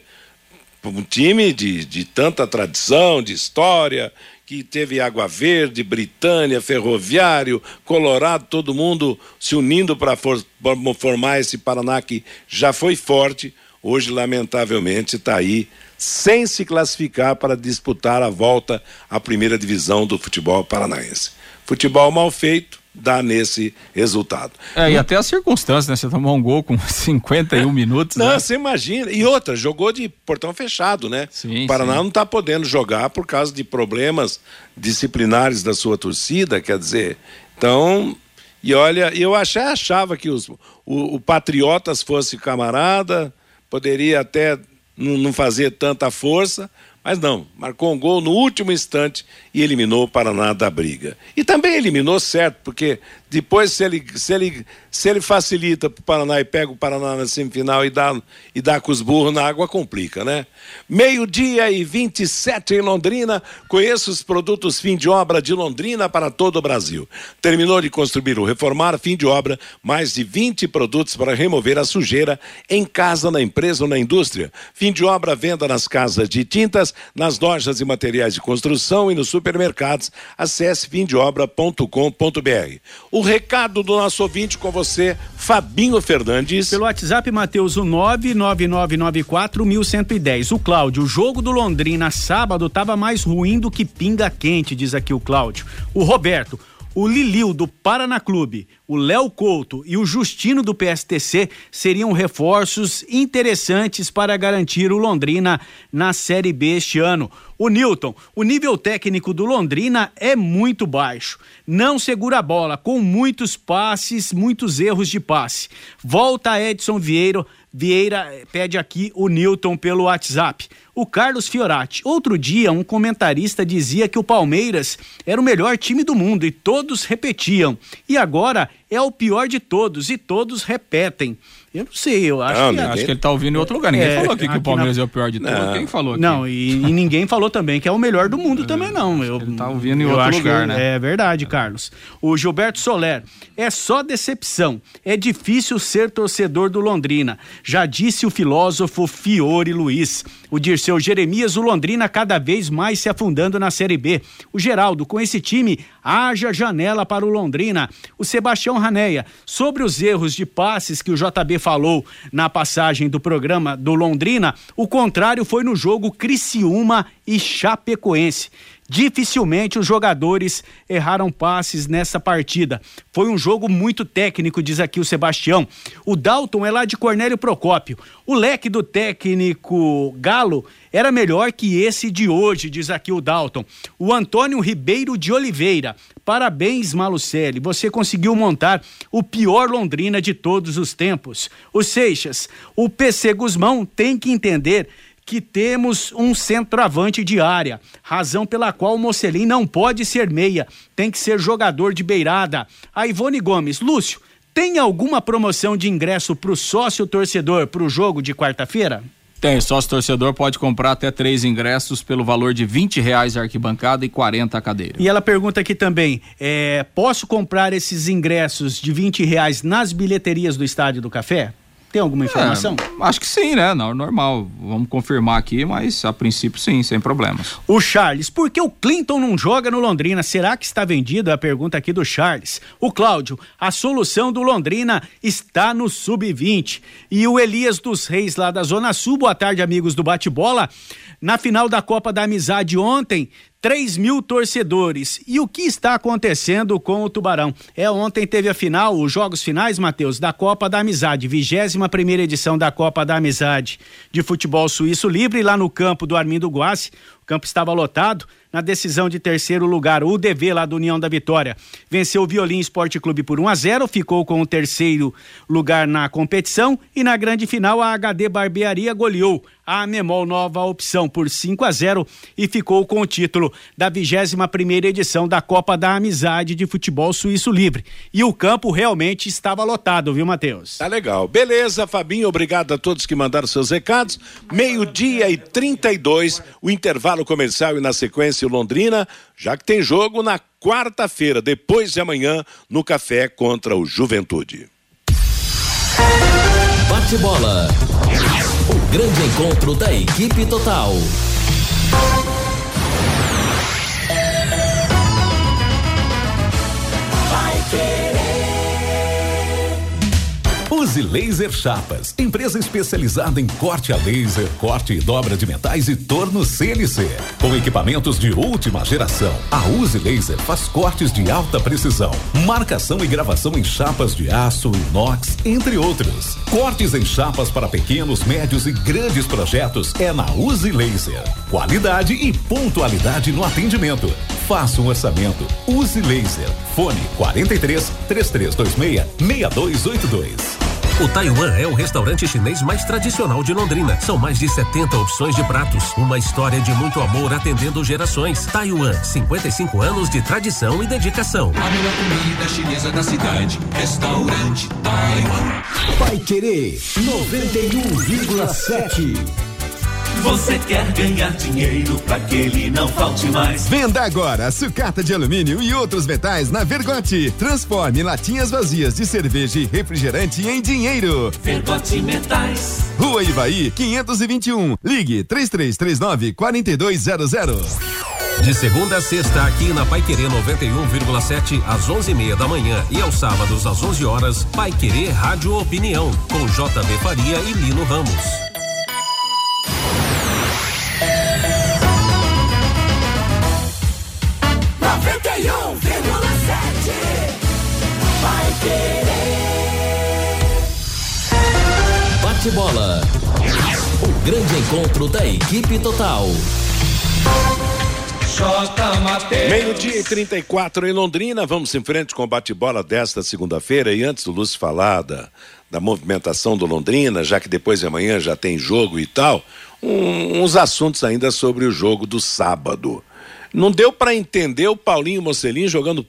um 0.89 1.02
time 1.02 1.54
de, 1.54 1.86
de 1.86 2.04
tanta 2.04 2.46
tradição, 2.46 3.22
de 3.22 3.34
história, 3.34 4.12
que 4.46 4.63
teve 4.63 5.00
Água 5.00 5.28
Verde, 5.28 5.84
Britânia, 5.84 6.62
Ferroviário, 6.62 7.62
Colorado, 7.86 8.46
todo 8.50 8.74
mundo 8.74 9.17
se 9.39 9.56
unindo 9.56 9.96
para 9.96 10.15
for, 10.15 10.43
formar 10.98 11.39
esse 11.39 11.58
Paraná 11.58 12.02
que 12.02 12.24
já 12.48 12.74
foi 12.74 12.96
forte, 12.96 13.54
hoje, 13.82 14.12
lamentavelmente, 14.12 15.15
está 15.15 15.38
aí 15.38 15.69
sem 15.98 16.46
se 16.46 16.65
classificar 16.65 17.38
para 17.38 17.56
disputar 17.56 18.22
a 18.22 18.30
volta 18.30 18.84
à 19.10 19.19
primeira 19.19 19.58
divisão 19.58 20.06
do 20.06 20.17
futebol 20.17 20.63
paranaense. 20.65 21.32
Futebol 21.65 22.12
mal 22.12 22.30
feito 22.30 22.83
dá 22.93 23.23
nesse 23.23 23.73
resultado. 23.93 24.51
É, 24.75 24.91
e 24.91 24.97
até 24.97 25.15
as 25.15 25.25
circunstâncias, 25.25 25.88
né? 25.88 25.95
Você 25.95 26.10
tomou 26.10 26.36
um 26.36 26.41
gol 26.41 26.62
com 26.62 26.77
51 26.88 27.71
minutos. 27.71 28.17
Não, 28.17 28.27
né? 28.27 28.39
você 28.39 28.56
imagina. 28.56 29.12
E 29.12 29.25
outra, 29.25 29.56
jogou 29.56 29.91
de 29.91 30.08
portão 30.08 30.53
fechado, 30.53 31.10
né? 31.10 31.27
Sim, 31.32 31.65
o 31.65 31.67
Paraná 31.67 31.93
sim. 31.93 31.99
não 31.99 32.08
está 32.08 32.25
podendo 32.25 32.65
jogar 32.65 33.10
por 33.10 33.25
causa 33.25 33.51
de 33.51 33.63
problemas 33.63 34.39
disciplinares 34.77 35.63
da 35.63 35.73
sua 35.73 35.97
torcida, 35.97 36.62
quer 36.62 36.77
dizer. 36.77 37.17
Então, 37.58 38.15
e 38.62 38.73
olha, 38.73 39.12
eu 39.15 39.34
achei, 39.36 39.62
achava 39.62 40.15
que 40.15 40.29
os, 40.29 40.47
o, 40.47 40.58
o 40.86 41.19
Patriotas 41.19 42.01
fosse 42.01 42.38
camarada, 42.38 43.34
poderia 43.69 44.21
até 44.21 44.60
não 44.95 45.34
fazer 45.34 45.71
tanta 45.71 46.12
força, 46.12 46.69
mas 47.03 47.19
não, 47.19 47.45
marcou 47.57 47.93
um 47.93 47.99
gol 47.99 48.21
no 48.21 48.31
último 48.31 48.71
instante 48.71 49.25
e 49.53 49.61
eliminou 49.61 50.03
o 50.03 50.07
Paraná 50.07 50.53
da 50.53 50.69
briga. 50.69 51.17
E 51.35 51.43
também 51.43 51.75
eliminou 51.75 52.19
certo, 52.19 52.57
porque 52.63 52.99
depois, 53.34 53.72
se 53.72 53.84
ele, 53.84 54.06
se 54.13 54.32
ele, 54.32 54.63
se 54.91 55.10
ele 55.10 55.19
facilita 55.19 55.89
para 55.89 56.00
o 56.00 56.04
Paraná 56.04 56.39
e 56.39 56.46
pega 56.46 56.72
o 56.72 56.78
Paraná 56.78 57.15
na 57.15 57.26
semifinal 57.26 57.84
e 57.84 57.89
dá, 57.89 58.15
e 58.54 58.62
dá 58.62 58.80
com 58.80 58.91
os 58.91 59.02
burros 59.02 59.34
na 59.34 59.43
água, 59.43 59.67
complica, 59.67 60.24
né? 60.24 60.46
Meio-dia 60.88 61.72
e 61.72 61.84
27 61.84 62.76
em 62.76 62.82
Londrina. 62.82 63.41
Conheça 63.67 64.12
os 64.12 64.22
produtos 64.22 64.80
fim 64.80 64.96
de 64.96 65.10
obra 65.10 65.41
de 65.41 65.52
Londrina 65.52 66.08
para 66.08 66.30
todo 66.30 66.58
o 66.58 66.62
Brasil. 66.62 67.10
Terminou 67.41 67.82
de 67.82 67.89
construir 67.89 68.38
ou 68.38 68.46
reformar, 68.46 69.00
fim 69.00 69.17
de 69.17 69.26
obra, 69.26 69.60
mais 69.82 70.13
de 70.13 70.24
20 70.24 70.67
produtos 70.67 71.17
para 71.17 71.34
remover 71.34 71.80
a 71.80 71.86
sujeira 71.86 72.39
em 72.69 72.86
casa, 72.86 73.32
na 73.32 73.41
empresa 73.41 73.84
ou 73.84 73.89
na 73.89 73.98
indústria. 73.98 74.54
Fim 74.76 74.93
de 74.93 75.04
obra, 75.04 75.36
venda 75.36 75.67
nas 75.67 75.88
casas 75.88 76.30
de 76.30 76.46
tintas, 76.46 76.93
nas 77.15 77.39
lojas 77.39 77.82
e 77.82 77.86
materiais 77.86 78.36
de 78.36 78.41
construção 78.41 79.12
e 79.12 79.15
nos 79.15 79.30
supermercados. 79.30 80.12
Acesse 80.38 80.88
fimdeobra.com.br. 80.88 82.78
O 83.12 83.22
recado 83.23 83.81
do 83.81 83.95
nosso 83.95 84.21
ouvinte 84.21 84.57
com 84.57 84.69
você, 84.69 85.17
Fabinho 85.36 85.99
Fernandes. 86.01 86.69
Pelo 86.69 86.83
WhatsApp, 86.83 87.31
Matheus, 87.31 87.77
o 87.77 87.83
99994110. 87.83 90.51
O 90.51 90.59
Cláudio, 90.59 91.03
o 91.03 91.07
jogo 91.07 91.41
do 91.41 91.51
Londrina 91.51 92.12
sábado 92.12 92.67
estava 92.67 92.95
mais 92.95 93.23
ruim 93.23 93.59
do 93.59 93.71
que 93.71 93.83
pinga 93.86 94.29
quente, 94.29 94.75
diz 94.75 94.93
aqui 94.93 95.13
o 95.13 95.19
Cláudio. 95.19 95.65
O 95.93 96.03
Roberto, 96.03 96.59
o 96.95 97.08
Liliu 97.08 97.53
do 97.53 97.67
Paraná 97.67 98.19
Clube, 98.19 98.67
o 98.88 98.95
Léo 98.95 99.29
Couto 99.29 99.84
e 99.86 99.97
o 99.97 100.06
Justino 100.06 100.62
do 100.62 100.75
PSTC 100.75 101.49
seriam 101.71 102.12
reforços 102.12 103.03
interessantes 103.10 104.12
para 104.12 104.38
garantir 104.38 104.91
o 104.91 104.97
Londrina 104.97 105.60
na 105.91 106.13
Série 106.13 106.53
B 106.53 106.77
este 106.77 106.99
ano. 106.99 107.32
O 107.58 107.69
Newton, 107.69 108.13
o 108.36 108.43
nível 108.43 108.77
técnico 108.77 109.34
do 109.34 109.45
Londrina 109.45 110.12
é 110.15 110.36
muito 110.36 110.86
baixo. 110.86 111.39
Não 111.65 111.97
segura 111.97 112.39
a 112.39 112.41
bola, 112.41 112.77
com 112.77 112.99
muitos 112.99 113.58
passes, 113.58 114.32
muitos 114.32 114.79
erros 114.79 115.10
de 115.10 115.19
passe. 115.19 115.69
Volta 116.03 116.62
Edson 116.62 116.99
Vieira 116.99 117.45
Vieira 117.75 118.29
eh, 118.31 118.45
pede 118.51 118.77
aqui 118.77 119.12
o 119.15 119.27
Newton 119.27 119.75
pelo 119.75 120.03
WhatsApp. 120.03 120.69
O 120.93 121.07
Carlos 121.07 121.47
Fiorati. 121.47 122.03
Outro 122.05 122.38
dia, 122.38 122.71
um 122.71 122.83
comentarista 122.83 123.65
dizia 123.65 124.07
que 124.07 124.19
o 124.19 124.23
Palmeiras 124.23 124.99
era 125.25 125.41
o 125.41 125.43
melhor 125.43 125.75
time 125.75 126.03
do 126.03 126.13
mundo 126.13 126.45
e 126.45 126.51
todos 126.51 127.03
repetiam. 127.03 127.75
E 128.07 128.15
agora 128.15 128.69
é 128.93 129.01
o 129.01 129.12
pior 129.12 129.47
de 129.47 129.60
todos 129.60 130.10
e 130.10 130.17
todos 130.17 130.63
repetem. 130.63 131.38
Eu 131.73 131.86
não 131.86 131.91
sei, 131.91 132.23
eu 132.25 132.39
acho 132.39 132.62
Não, 132.62 132.73
que. 132.75 132.79
Acho 132.82 133.06
que 133.06 133.12
ele 133.12 133.19
tá 133.19 133.32
ouvindo 133.32 133.56
em 133.56 133.58
outro 133.58 133.75
lugar. 133.75 133.91
Ninguém 133.91 134.08
É, 134.08 134.15
falou 134.17 134.34
aqui 134.34 134.43
que 134.43 134.49
aqui 134.49 134.58
o 134.60 134.62
Palmeiras 134.62 134.95
na- 134.95 135.01
é 135.01 135.06
o 135.06 135.08
pior 135.08 135.32
de 135.32 135.39
todos. 135.39 135.58
Não. 135.58 135.73
Quem 135.73 135.88
falou 135.88 136.13
aqui? 136.13 136.21
Não, 136.21 136.47
e, 136.47 136.69
e 136.73 136.91
ninguém 136.91 137.25
falou 137.25 137.49
também 137.49 137.82
que 137.82 137.88
é 137.88 137.91
o 137.91 137.97
melhor 137.97 138.29
do 138.29 138.38
mundo 138.38 138.63
também, 138.67 138.91
não. 138.91 139.23
Eu, 139.23 139.41
ele 139.41 139.56
tá 139.56 139.69
ouvindo 139.69 140.01
em 140.01 140.06
outro 140.06 140.21
acho 140.21 140.38
lugar, 140.38 140.62
que 140.62 140.67
né? 140.67 140.95
É 140.95 140.99
verdade, 140.99 141.47
Carlos. 141.47 141.91
O 142.21 142.38
Gilberto 142.38 142.79
Soler, 142.79 143.23
é 143.58 143.71
só 143.71 144.03
decepção. 144.03 144.79
É 145.03 145.17
difícil 145.17 145.79
ser 145.79 146.12
torcedor 146.12 146.69
do 146.69 146.79
Londrina. 146.79 147.39
Já 147.63 147.88
disse 147.88 148.23
o 148.23 148.29
filósofo 148.29 149.08
Fiore 149.08 149.73
Luiz. 149.73 150.23
O 150.53 150.59
Dirceu 150.59 150.99
Jeremias, 150.99 151.57
o 151.57 151.63
Londrina 151.63 152.07
cada 152.07 152.37
vez 152.37 152.69
mais 152.69 152.99
se 152.99 153.09
afundando 153.09 153.57
na 153.57 153.71
Série 153.71 153.97
B. 153.97 154.21
O 154.53 154.59
Geraldo, 154.59 155.03
com 155.03 155.19
esse 155.19 155.41
time, 155.41 155.79
haja 156.03 156.53
janela 156.53 157.07
para 157.07 157.25
o 157.25 157.29
Londrina. 157.29 157.89
O 158.19 158.23
Sebastião 158.23 158.77
Raneia, 158.77 159.25
sobre 159.47 159.81
os 159.81 159.99
erros 159.99 160.35
de 160.35 160.45
passes 160.45 161.01
que 161.01 161.09
o 161.09 161.15
JB 161.15 161.57
falou 161.57 162.05
na 162.31 162.49
passagem 162.49 163.09
do 163.09 163.19
programa 163.19 163.75
do 163.75 163.95
Londrina, 163.95 164.53
o 164.75 164.87
contrário 164.87 165.43
foi 165.43 165.63
no 165.63 165.75
jogo 165.75 166.11
Criciúma 166.11 167.07
e 167.25 167.39
Chapecoense. 167.39 168.51
Dificilmente 168.88 169.80
os 169.80 169.86
jogadores 169.86 170.63
erraram 170.89 171.32
passes 171.32 171.88
nessa 171.88 172.19
partida. 172.19 172.82
Foi 173.12 173.30
um 173.30 173.38
jogo 173.38 173.69
muito 173.69 174.04
técnico, 174.04 174.62
diz 174.62 174.80
aqui 174.80 175.00
o 175.00 175.06
Sebastião. 175.06 175.67
O 176.06 176.15
Dalton 176.15 176.65
é 176.65 176.72
lá 176.72 176.86
de 176.86 176.98
Cornélio 176.98 177.38
Procópio. 177.38 177.98
O 178.26 178.34
leque 178.34 178.69
do 178.69 178.84
técnico 178.84 180.12
Galo 180.19 180.65
era 180.91 181.12
melhor 181.12 181.52
que 181.52 181.82
esse 181.82 182.12
de 182.12 182.28
hoje, 182.28 182.69
diz 182.69 182.89
aqui 182.89 183.12
o 183.12 183.22
Dalton. 183.22 183.65
O 183.98 184.13
Antônio 184.13 184.60
Ribeiro 184.60 185.17
de 185.17 185.32
Oliveira. 185.32 185.96
Parabéns, 186.26 186.93
Malucelli. 186.93 187.60
Você 187.60 187.89
conseguiu 187.89 188.36
montar 188.36 188.84
o 189.12 189.24
pior 189.24 189.69
Londrina 189.69 190.22
de 190.22 190.34
todos 190.34 190.78
os 190.78 190.93
tempos. 190.93 191.50
O 191.74 191.84
Seixas, 191.84 192.48
o 192.76 192.89
PC 192.89 193.34
Guzmão 193.34 193.86
tem 193.86 194.17
que 194.17 194.32
entender 194.32 194.88
que 195.25 195.39
temos 195.39 196.12
um 196.13 196.36
centroavante 196.36 197.23
de 197.23 197.39
área, 197.39 197.79
razão 198.01 198.45
pela 198.45 198.73
qual 198.73 198.95
o 198.95 198.99
Mocelin 198.99 199.45
não 199.45 199.65
pode 199.65 200.05
ser 200.05 200.29
meia, 200.29 200.67
tem 200.95 201.09
que 201.09 201.17
ser 201.17 201.39
jogador 201.39 201.93
de 201.93 202.03
beirada. 202.03 202.67
A 202.93 203.07
Ivone 203.07 203.39
Gomes, 203.39 203.79
Lúcio, 203.79 204.19
tem 204.53 204.77
alguma 204.77 205.21
promoção 205.21 205.75
de 205.75 205.89
ingresso 205.89 206.36
para 206.36 206.51
o 206.51 206.55
sócio 206.55 207.07
torcedor 207.07 207.67
para 207.67 207.83
o 207.83 207.89
jogo 207.89 208.21
de 208.21 208.36
quarta-feira? 208.36 209.03
Tem, 209.43 209.59
sócio 209.59 209.89
torcedor 209.89 210.33
pode 210.33 210.57
comprar 210.57 210.91
até 210.91 211.12
três 211.12 211.43
ingressos 211.43 212.01
pelo 212.01 212.23
valor 212.23 212.53
de 212.53 212.65
20 212.65 213.01
reais 213.01 213.36
a 213.36 213.41
arquibancada 213.41 214.05
e 214.05 214.09
40 214.09 214.57
a 214.57 214.62
cadeira. 214.62 214.93
E 214.97 215.09
ela 215.09 215.21
pergunta 215.21 215.59
aqui 215.59 215.75
também: 215.75 216.21
é, 216.39 216.86
posso 216.95 217.27
comprar 217.27 217.73
esses 217.73 218.07
ingressos 218.07 218.79
de 218.79 218.93
20 218.93 219.25
reais 219.25 219.62
nas 219.62 219.91
bilheterias 219.91 220.55
do 220.55 220.63
Estádio 220.63 221.01
do 221.01 221.09
Café? 221.09 221.53
Tem 221.93 222.01
alguma 222.01 222.25
informação? 222.25 222.75
É, 222.79 223.03
acho 223.03 223.19
que 223.19 223.27
sim, 223.27 223.56
né? 223.56 223.75
Não, 223.75 223.93
normal. 223.93 224.49
Vamos 224.60 224.89
confirmar 224.89 225.38
aqui, 225.38 225.63
mas 225.63 226.03
a 226.03 226.12
princípio 226.12 226.60
sim, 226.60 226.82
sem 226.82 226.99
problemas. 226.99 227.60
O 227.67 227.79
Charles, 227.79 228.32
por 228.32 228.49
que 228.49 228.60
o 228.60 228.67
Clinton 228.67 229.19
não 229.19 229.38
joga 229.38 229.69
no 229.69 229.79
Londrina? 229.79 230.23
Será 230.23 230.58
que 230.58 230.65
está 230.65 230.84
vendido? 230.84 231.29
É 231.29 231.34
a 231.34 231.38
pergunta 231.38 231.77
aqui 231.77 231.93
do 231.93 232.03
Charles. 232.03 232.60
O 232.79 232.91
Cláudio, 232.91 233.39
a 233.60 233.69
solução 233.69 234.32
do 234.32 234.41
Londrina 234.41 235.03
está 235.21 235.71
no 235.71 235.88
sub-20. 235.88 236.82
E 237.12 237.27
o 237.27 237.39
Elias 237.39 237.77
dos 237.77 238.08
Reis, 238.08 238.38
lá 238.38 238.49
da 238.49 238.63
Zona 238.63 238.91
Sul, 238.91 239.19
boa 239.19 239.36
tarde, 239.36 239.62
amigos 239.62 239.93
do 239.93 240.01
Bate-Bola. 240.01 240.69
Na 241.21 241.38
final 241.38 241.69
da 241.69 241.79
Copa 241.79 242.12
da 242.12 242.23
Amizade 242.23 242.75
ontem, 242.75 243.29
3 243.63 243.95
mil 243.95 244.21
torcedores. 244.21 245.21
E 245.26 245.39
o 245.39 245.47
que 245.47 245.62
está 245.62 245.95
acontecendo 245.95 246.78
com 246.82 247.02
o 247.02 247.10
Tubarão? 247.10 247.56
É, 247.78 247.89
ontem 247.89 248.28
teve 248.28 248.49
a 248.49 248.54
final, 248.54 248.93
os 248.93 249.10
jogos 249.10 249.41
finais, 249.41 249.80
Matheus, 249.80 250.19
da 250.19 250.34
Copa 250.34 250.69
da 250.69 250.80
Amizade, 250.80 251.30
21 251.30 251.88
primeira 251.88 252.23
edição 252.23 252.58
da 252.58 252.69
Copa 252.73 253.06
da 253.06 253.15
Amizade 253.15 253.80
de 254.12 254.21
futebol 254.21 254.67
suíço 254.67 255.08
livre, 255.08 255.41
lá 255.41 255.56
no 255.56 255.69
campo 255.69 256.06
do 256.06 256.17
Armindo 256.17 256.49
Guassi. 256.49 256.91
O 257.23 257.25
campo 257.25 257.45
estava 257.45 257.71
lotado. 257.71 258.25
Na 258.51 258.62
decisão 258.62 259.09
de 259.09 259.17
terceiro 259.17 259.65
lugar, 259.65 260.03
o 260.03 260.09
UDV 260.09 260.53
lá 260.53 260.65
do 260.65 260.75
União 260.75 260.99
da 260.99 261.09
Vitória 261.09 261.57
venceu 261.89 262.21
o 262.21 262.27
Violim 262.27 262.59
Esporte 262.59 262.99
Clube 262.99 263.23
por 263.23 263.39
1 263.39 263.47
a 263.47 263.55
0, 263.55 263.88
ficou 263.88 264.23
com 264.23 264.39
o 264.41 264.45
terceiro 264.45 265.12
lugar 265.49 265.88
na 265.88 266.07
competição 266.07 266.77
e 266.95 267.03
na 267.03 267.17
grande 267.17 267.47
final 267.47 267.81
a 267.81 267.93
HD 267.93 268.29
Barbearia 268.29 268.93
goleou 268.93 269.43
a 269.65 269.88
Memol 269.88 270.25
Nova 270.25 270.62
Opção 270.62 271.07
por 271.07 271.29
5 271.29 271.63
a 271.65 271.71
0 271.71 272.05
e 272.38 272.47
ficou 272.47 272.86
com 272.86 273.01
o 273.01 273.07
título 273.07 273.51
da 273.77 273.89
21 273.89 274.47
primeira 274.49 274.88
edição 274.88 275.27
da 275.27 275.41
Copa 275.41 275.77
da 275.77 275.95
Amizade 275.95 276.53
de 276.53 276.67
Futebol 276.67 277.13
Suíço 277.13 277.49
Livre. 277.49 277.83
E 278.13 278.23
o 278.23 278.33
campo 278.33 278.71
realmente 278.71 279.29
estava 279.29 279.63
lotado, 279.63 280.13
viu, 280.13 280.25
Matheus? 280.25 280.77
Tá 280.77 280.88
legal. 280.88 281.27
Beleza, 281.27 281.88
Fabinho, 281.88 282.27
obrigado 282.27 282.73
a 282.73 282.77
todos 282.77 283.05
que 283.05 283.15
mandaram 283.15 283.47
seus 283.47 283.71
recados. 283.71 284.19
Meio-dia 284.51 285.29
e 285.29 285.38
32, 285.38 286.43
o 286.62 286.69
intervalo 286.69 287.12
comercial 287.23 287.78
e 287.78 287.82
na 287.82 287.93
sequência 287.93 288.47
Londrina, 288.47 289.08
já 289.38 289.56
que 289.56 289.63
tem 289.63 289.82
jogo 289.82 290.23
na 290.23 290.39
quarta-feira, 290.60 291.41
depois 291.41 291.91
de 291.91 292.02
amanhã, 292.02 292.43
no 292.69 292.84
Café 292.84 293.28
contra 293.28 293.76
o 293.76 293.86
Juventude. 293.86 294.67
Bate 296.89 297.17
bola. 297.17 297.67
O 298.69 298.91
grande 298.91 299.21
encontro 299.21 299.76
da 299.76 299.93
equipe 299.93 300.45
total. 300.45 300.93
Use 310.93 311.01
Laser 311.01 311.51
Chapas, 311.51 312.13
empresa 312.19 312.60
especializada 312.60 313.41
em 313.41 313.47
corte 313.47 313.91
a 313.91 313.95
laser, 313.95 314.47
corte 314.60 314.93
e 314.93 314.99
dobra 314.99 315.36
de 315.36 315.43
metais 315.43 315.88
e 315.88 315.95
torno 315.95 316.45
CNC. 316.45 317.10
Com 317.41 317.56
equipamentos 317.56 318.19
de 318.19 318.32
última 318.32 318.86
geração, 318.86 319.36
a 319.49 319.65
Use 319.69 319.97
Laser 319.97 320.38
faz 320.38 320.67
cortes 320.67 321.12
de 321.12 321.32
alta 321.32 321.60
precisão, 321.60 322.12
marcação 322.45 323.03
e 323.03 323.08
gravação 323.08 323.53
em 323.58 323.63
chapas 323.63 324.15
de 324.15 324.29
aço, 324.29 324.71
inox, 324.91 325.36
entre 325.43 325.79
outros. 325.79 326.36
Cortes 326.51 326.93
em 326.93 327.03
chapas 327.03 327.49
para 327.49 327.67
pequenos, 327.67 328.23
médios 328.25 328.67
e 328.67 328.71
grandes 328.71 329.25
projetos 329.25 329.95
é 329.99 330.13
na 330.13 330.32
Use 330.34 330.71
Laser. 330.71 331.23
Qualidade 331.49 332.13
e 332.13 332.32
pontualidade 332.32 333.32
no 333.32 333.43
atendimento. 333.43 334.13
Faça 334.47 334.79
um 334.79 334.86
orçamento. 334.89 335.43
Use 335.65 335.99
Laser. 336.01 336.49
Fone 336.75 337.01
43 337.17 337.91
3326 338.08 339.08
6282. 339.17 340.72
O 341.01 341.08
Taiwan 341.08 341.56
é 341.58 341.65
o 341.65 341.73
restaurante 341.73 342.27
chinês 342.27 342.62
mais 342.62 342.86
tradicional 342.86 343.43
de 343.43 343.51
Londrina. 343.51 343.99
São 343.99 344.15
mais 344.15 344.38
de 344.38 344.47
70 344.47 344.95
opções 344.95 345.36
de 345.36 345.43
pratos. 345.45 345.91
Uma 345.97 346.19
história 346.19 346.62
de 346.62 346.71
muito 346.73 347.01
amor 347.01 347.34
atendendo 347.34 347.84
gerações. 347.84 348.45
Taiwan, 348.45 348.93
55 349.01 349.82
anos 349.82 350.08
de 350.08 350.21
tradição 350.21 350.84
e 350.84 350.88
dedicação. 350.88 351.51
A 351.56 351.71
melhor 351.71 351.93
comida 351.95 352.47
chinesa 352.47 352.91
da 352.91 353.01
cidade. 353.01 353.58
Restaurante 353.73 354.69
Taiwan. 354.84 355.63
Vai 355.97 356.19
querer 356.19 356.77
91,7. 356.77 359.52
Você 360.23 360.57
quer 360.57 360.89
ganhar 360.93 361.31
dinheiro 361.31 361.99
pra 361.99 362.17
que 362.17 362.36
ele 362.36 362.69
não 362.69 362.88
falte 362.88 363.27
mais. 363.27 363.67
Venda 363.67 364.03
agora 364.03 364.49
sucata 364.51 365.03
de 365.03 365.13
alumínio 365.13 365.62
e 365.62 365.73
outros 365.73 366.07
metais 366.07 366.49
na 366.49 366.63
Vergote. 366.63 367.29
Transforme 367.38 368.01
latinhas 368.01 368.49
vazias 368.49 368.95
de 368.95 369.05
cerveja 369.05 369.59
e 369.59 369.65
refrigerante 369.65 370.47
em 370.47 370.62
dinheiro. 370.62 371.29
Vergote 371.43 372.01
Metais. 372.01 372.86
Rua 372.97 373.21
Ivaí, 373.21 373.69
521. 373.71 374.77
Ligue 374.81 375.25
3339 375.25 376.31
4200. 376.31 377.77
De 378.43 378.53
segunda 378.53 378.97
a 378.97 379.01
sexta, 379.01 379.43
aqui 379.43 379.73
na 379.73 379.86
Pai 379.86 380.01
Querer 380.01 380.29
91,7 380.29 381.62
às 381.67 381.89
11:30 381.89 382.38
da 382.38 382.47
manhã 382.47 382.81
e 382.89 383.01
aos 383.01 383.15
sábados 383.15 383.67
às 383.67 383.83
11 383.83 384.05
horas, 384.05 384.45
Pai 384.55 384.71
Querer 384.71 385.12
Rádio 385.12 385.57
Opinião 385.57 386.09
com 386.31 386.45
JB 386.45 386.97
Faria 387.01 387.39
e 387.39 387.51
Lino 387.51 387.83
Ramos. 387.83 388.52
Vai 398.23 398.53
querer. 398.62 399.03
Bate 402.23 402.51
bola. 402.51 403.01
O 404.01 404.25
grande 404.25 404.55
encontro 404.59 405.07
da 405.07 405.25
equipe 405.25 405.77
total. 405.79 406.27
Meio-dia 409.49 409.99
e 409.99 410.03
34 410.03 410.88
em 410.88 410.91
Londrina. 410.91 411.45
Vamos 411.45 411.73
em 411.75 411.83
frente 411.83 412.15
com 412.15 412.23
o 412.23 412.27
bate-bola 412.27 412.81
desta 412.83 413.21
segunda-feira. 413.21 413.93
E 413.93 414.03
antes 414.03 414.23
do 414.23 414.31
Lúcio 414.31 414.57
falar 414.59 415.03
da, 415.03 415.29
da 415.69 415.79
movimentação 415.79 416.57
do 416.57 416.65
Londrina, 416.65 417.23
já 417.23 417.39
que 417.39 417.47
depois 417.47 417.79
de 417.81 417.88
amanhã 417.88 418.19
já 418.19 418.36
tem 418.36 418.57
jogo 418.57 418.99
e 418.99 419.05
tal, 419.05 419.43
um- 419.81 420.41
uns 420.41 420.55
assuntos 420.55 421.03
ainda 421.03 421.29
sobre 421.31 421.65
o 421.65 421.71
jogo 421.71 422.07
do 422.07 422.19
sábado. 422.19 423.03
Não 423.53 423.69
deu 423.69 423.93
para 423.93 424.15
entender 424.15 424.67
o 424.67 424.75
Paulinho 424.75 425.21
Mocelin 425.21 425.67
jogando 425.67 426.05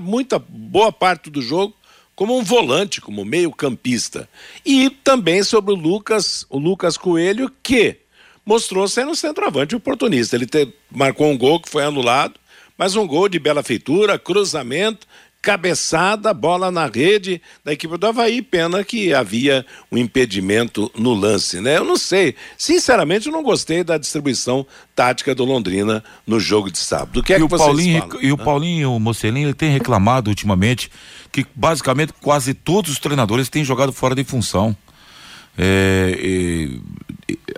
muita 0.00 0.38
boa 0.38 0.92
parte 0.92 1.30
do 1.30 1.42
jogo 1.42 1.74
como 2.14 2.38
um 2.38 2.42
volante, 2.42 3.00
como 3.00 3.24
meio-campista. 3.24 4.28
E 4.64 4.88
também 4.88 5.42
sobre 5.42 5.72
o 5.72 5.76
Lucas, 5.76 6.46
o 6.48 6.58
Lucas 6.58 6.96
Coelho, 6.96 7.50
que 7.62 7.98
mostrou 8.46 8.86
ser 8.86 9.06
um 9.06 9.14
centroavante 9.14 9.74
oportunista. 9.74 10.36
Ele 10.36 10.46
te, 10.46 10.72
marcou 10.90 11.30
um 11.30 11.38
gol 11.38 11.60
que 11.60 11.68
foi 11.68 11.84
anulado, 11.84 12.38
mas 12.76 12.96
um 12.96 13.06
gol 13.06 13.28
de 13.28 13.38
bela 13.38 13.62
feitura, 13.62 14.18
cruzamento, 14.18 15.06
cabeçada, 15.44 16.32
bola 16.32 16.70
na 16.70 16.86
rede 16.86 17.40
da 17.62 17.72
equipe 17.74 17.98
do 17.98 18.06
Havaí. 18.06 18.40
Pena 18.40 18.82
que 18.82 19.12
havia 19.12 19.64
um 19.92 19.98
impedimento 19.98 20.90
no 20.96 21.12
lance, 21.12 21.60
né? 21.60 21.76
Eu 21.76 21.84
não 21.84 21.96
sei. 21.98 22.34
Sinceramente, 22.56 23.26
eu 23.26 23.32
não 23.32 23.42
gostei 23.42 23.84
da 23.84 23.98
distribuição 23.98 24.66
tática 24.96 25.34
do 25.34 25.44
Londrina 25.44 26.02
no 26.26 26.40
jogo 26.40 26.70
de 26.70 26.78
sábado. 26.78 27.20
O 27.20 27.22
que 27.22 27.34
é 27.34 27.36
e 27.36 27.38
que 27.40 27.44
o 27.44 27.48
vocês 27.48 27.66
Paulinho, 27.68 28.00
falam? 28.00 28.22
E 28.22 28.32
o 28.32 28.38
Paulinho 28.38 28.98
Mocelin, 28.98 29.42
ele 29.42 29.54
tem 29.54 29.70
reclamado 29.70 30.30
ultimamente 30.30 30.90
que 31.30 31.46
basicamente 31.54 32.14
quase 32.22 32.54
todos 32.54 32.90
os 32.92 32.98
treinadores 32.98 33.50
têm 33.50 33.62
jogado 33.62 33.92
fora 33.92 34.14
de 34.14 34.24
função. 34.24 34.74
É, 35.56 36.18
e- 36.20 36.80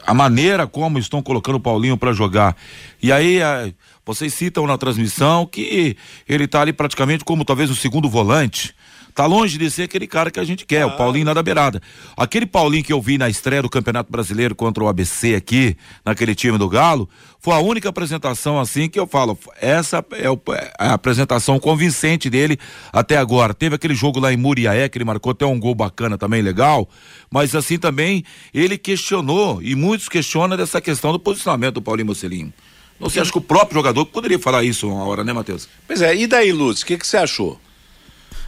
a 0.07 0.13
maneira 0.13 0.67
como 0.67 0.99
estão 0.99 1.23
colocando 1.23 1.57
o 1.57 1.61
Paulinho 1.61 1.97
para 1.97 2.13
jogar. 2.13 2.57
E 3.03 3.11
aí 3.11 3.43
a- 3.43 3.71
vocês 4.07 4.33
citam 4.33 4.67
na 4.69 4.79
transmissão 4.79 5.45
que 5.45 5.97
ele 6.29 6.47
tá 6.47 6.61
ali 6.61 6.73
praticamente 6.73 7.25
como 7.25 7.45
talvez 7.45 7.69
o 7.71 7.75
segundo 7.75 8.09
volante. 8.09 8.73
Tá 9.17 9.25
longe 9.25 9.57
de 9.57 9.71
ser 9.71 9.85
aquele 9.85 10.07
cara 10.07 10.31
que 10.31 10.39
a 10.39 10.45
gente 10.45 10.67
quer, 10.67 10.85
o 10.85 10.95
Paulinho 10.95 11.25
lá 11.25 11.33
da 11.33 11.43
beirada. 11.43 11.81
Aquele 12.15 12.45
Paulinho 12.45 12.85
que 12.85 12.93
eu 12.93 13.01
vi 13.01 13.17
na 13.17 13.31
estreia 13.31 13.63
do 13.63 13.69
Campeonato 13.71 14.13
Brasileiro 14.13 14.55
contra 14.55 14.85
o 14.85 14.89
ABC 14.89 15.35
aqui, 15.35 15.75
naquele 16.05 16.35
time 16.35 16.59
do 16.59 16.69
Galo, 16.69 17.09
foi 17.41 17.55
a 17.55 17.59
única 17.59 17.89
apresentação 17.89 18.61
assim 18.61 18.91
que 18.91 19.01
eu 19.01 19.07
falo, 19.07 19.39
essa 19.59 20.05
é, 20.13 20.27
é 20.27 20.73
a 20.79 20.93
apresentação 20.93 21.59
convincente 21.59 22.29
dele 22.29 22.59
até 22.93 23.17
agora. 23.17 23.55
Teve 23.55 23.77
aquele 23.77 23.95
jogo 23.95 24.21
lá 24.21 24.35
em 24.35 24.37
Muriaé, 24.37 24.87
que 24.87 24.99
ele 24.99 25.05
marcou 25.07 25.33
até 25.33 25.47
um 25.47 25.59
gol 25.59 25.75
bacana 25.75 26.19
também, 26.19 26.43
legal, 26.43 26.87
mas 27.31 27.55
assim 27.55 27.79
também 27.79 28.23
ele 28.53 28.77
questionou, 28.77 29.63
e 29.63 29.75
muitos 29.75 30.11
questionam 30.11 30.59
dessa 30.59 30.79
questão 30.79 31.11
do 31.11 31.19
posicionamento 31.19 31.77
do 31.77 31.83
Paulinho 31.83 32.09
Mocelinho. 32.09 32.53
Não 32.99 33.09
sei, 33.11 33.21
acho 33.23 33.33
que 33.33 33.39
o 33.39 33.43
próprio 33.43 33.75
jogador 33.79 34.07
poderia 34.07 34.39
falar 34.39 34.65
isso 34.65 34.89
uma 34.89 35.05
hora, 35.05 35.23
né, 35.23 35.33
Matheus? 35.33 35.69
Pois 35.87 36.01
é, 36.01 36.15
e 36.17 36.27
daí, 36.27 36.51
Lúcio, 36.53 36.85
o 36.85 36.87
que, 36.87 36.97
que 36.97 37.07
você 37.07 37.17
achou? 37.19 37.61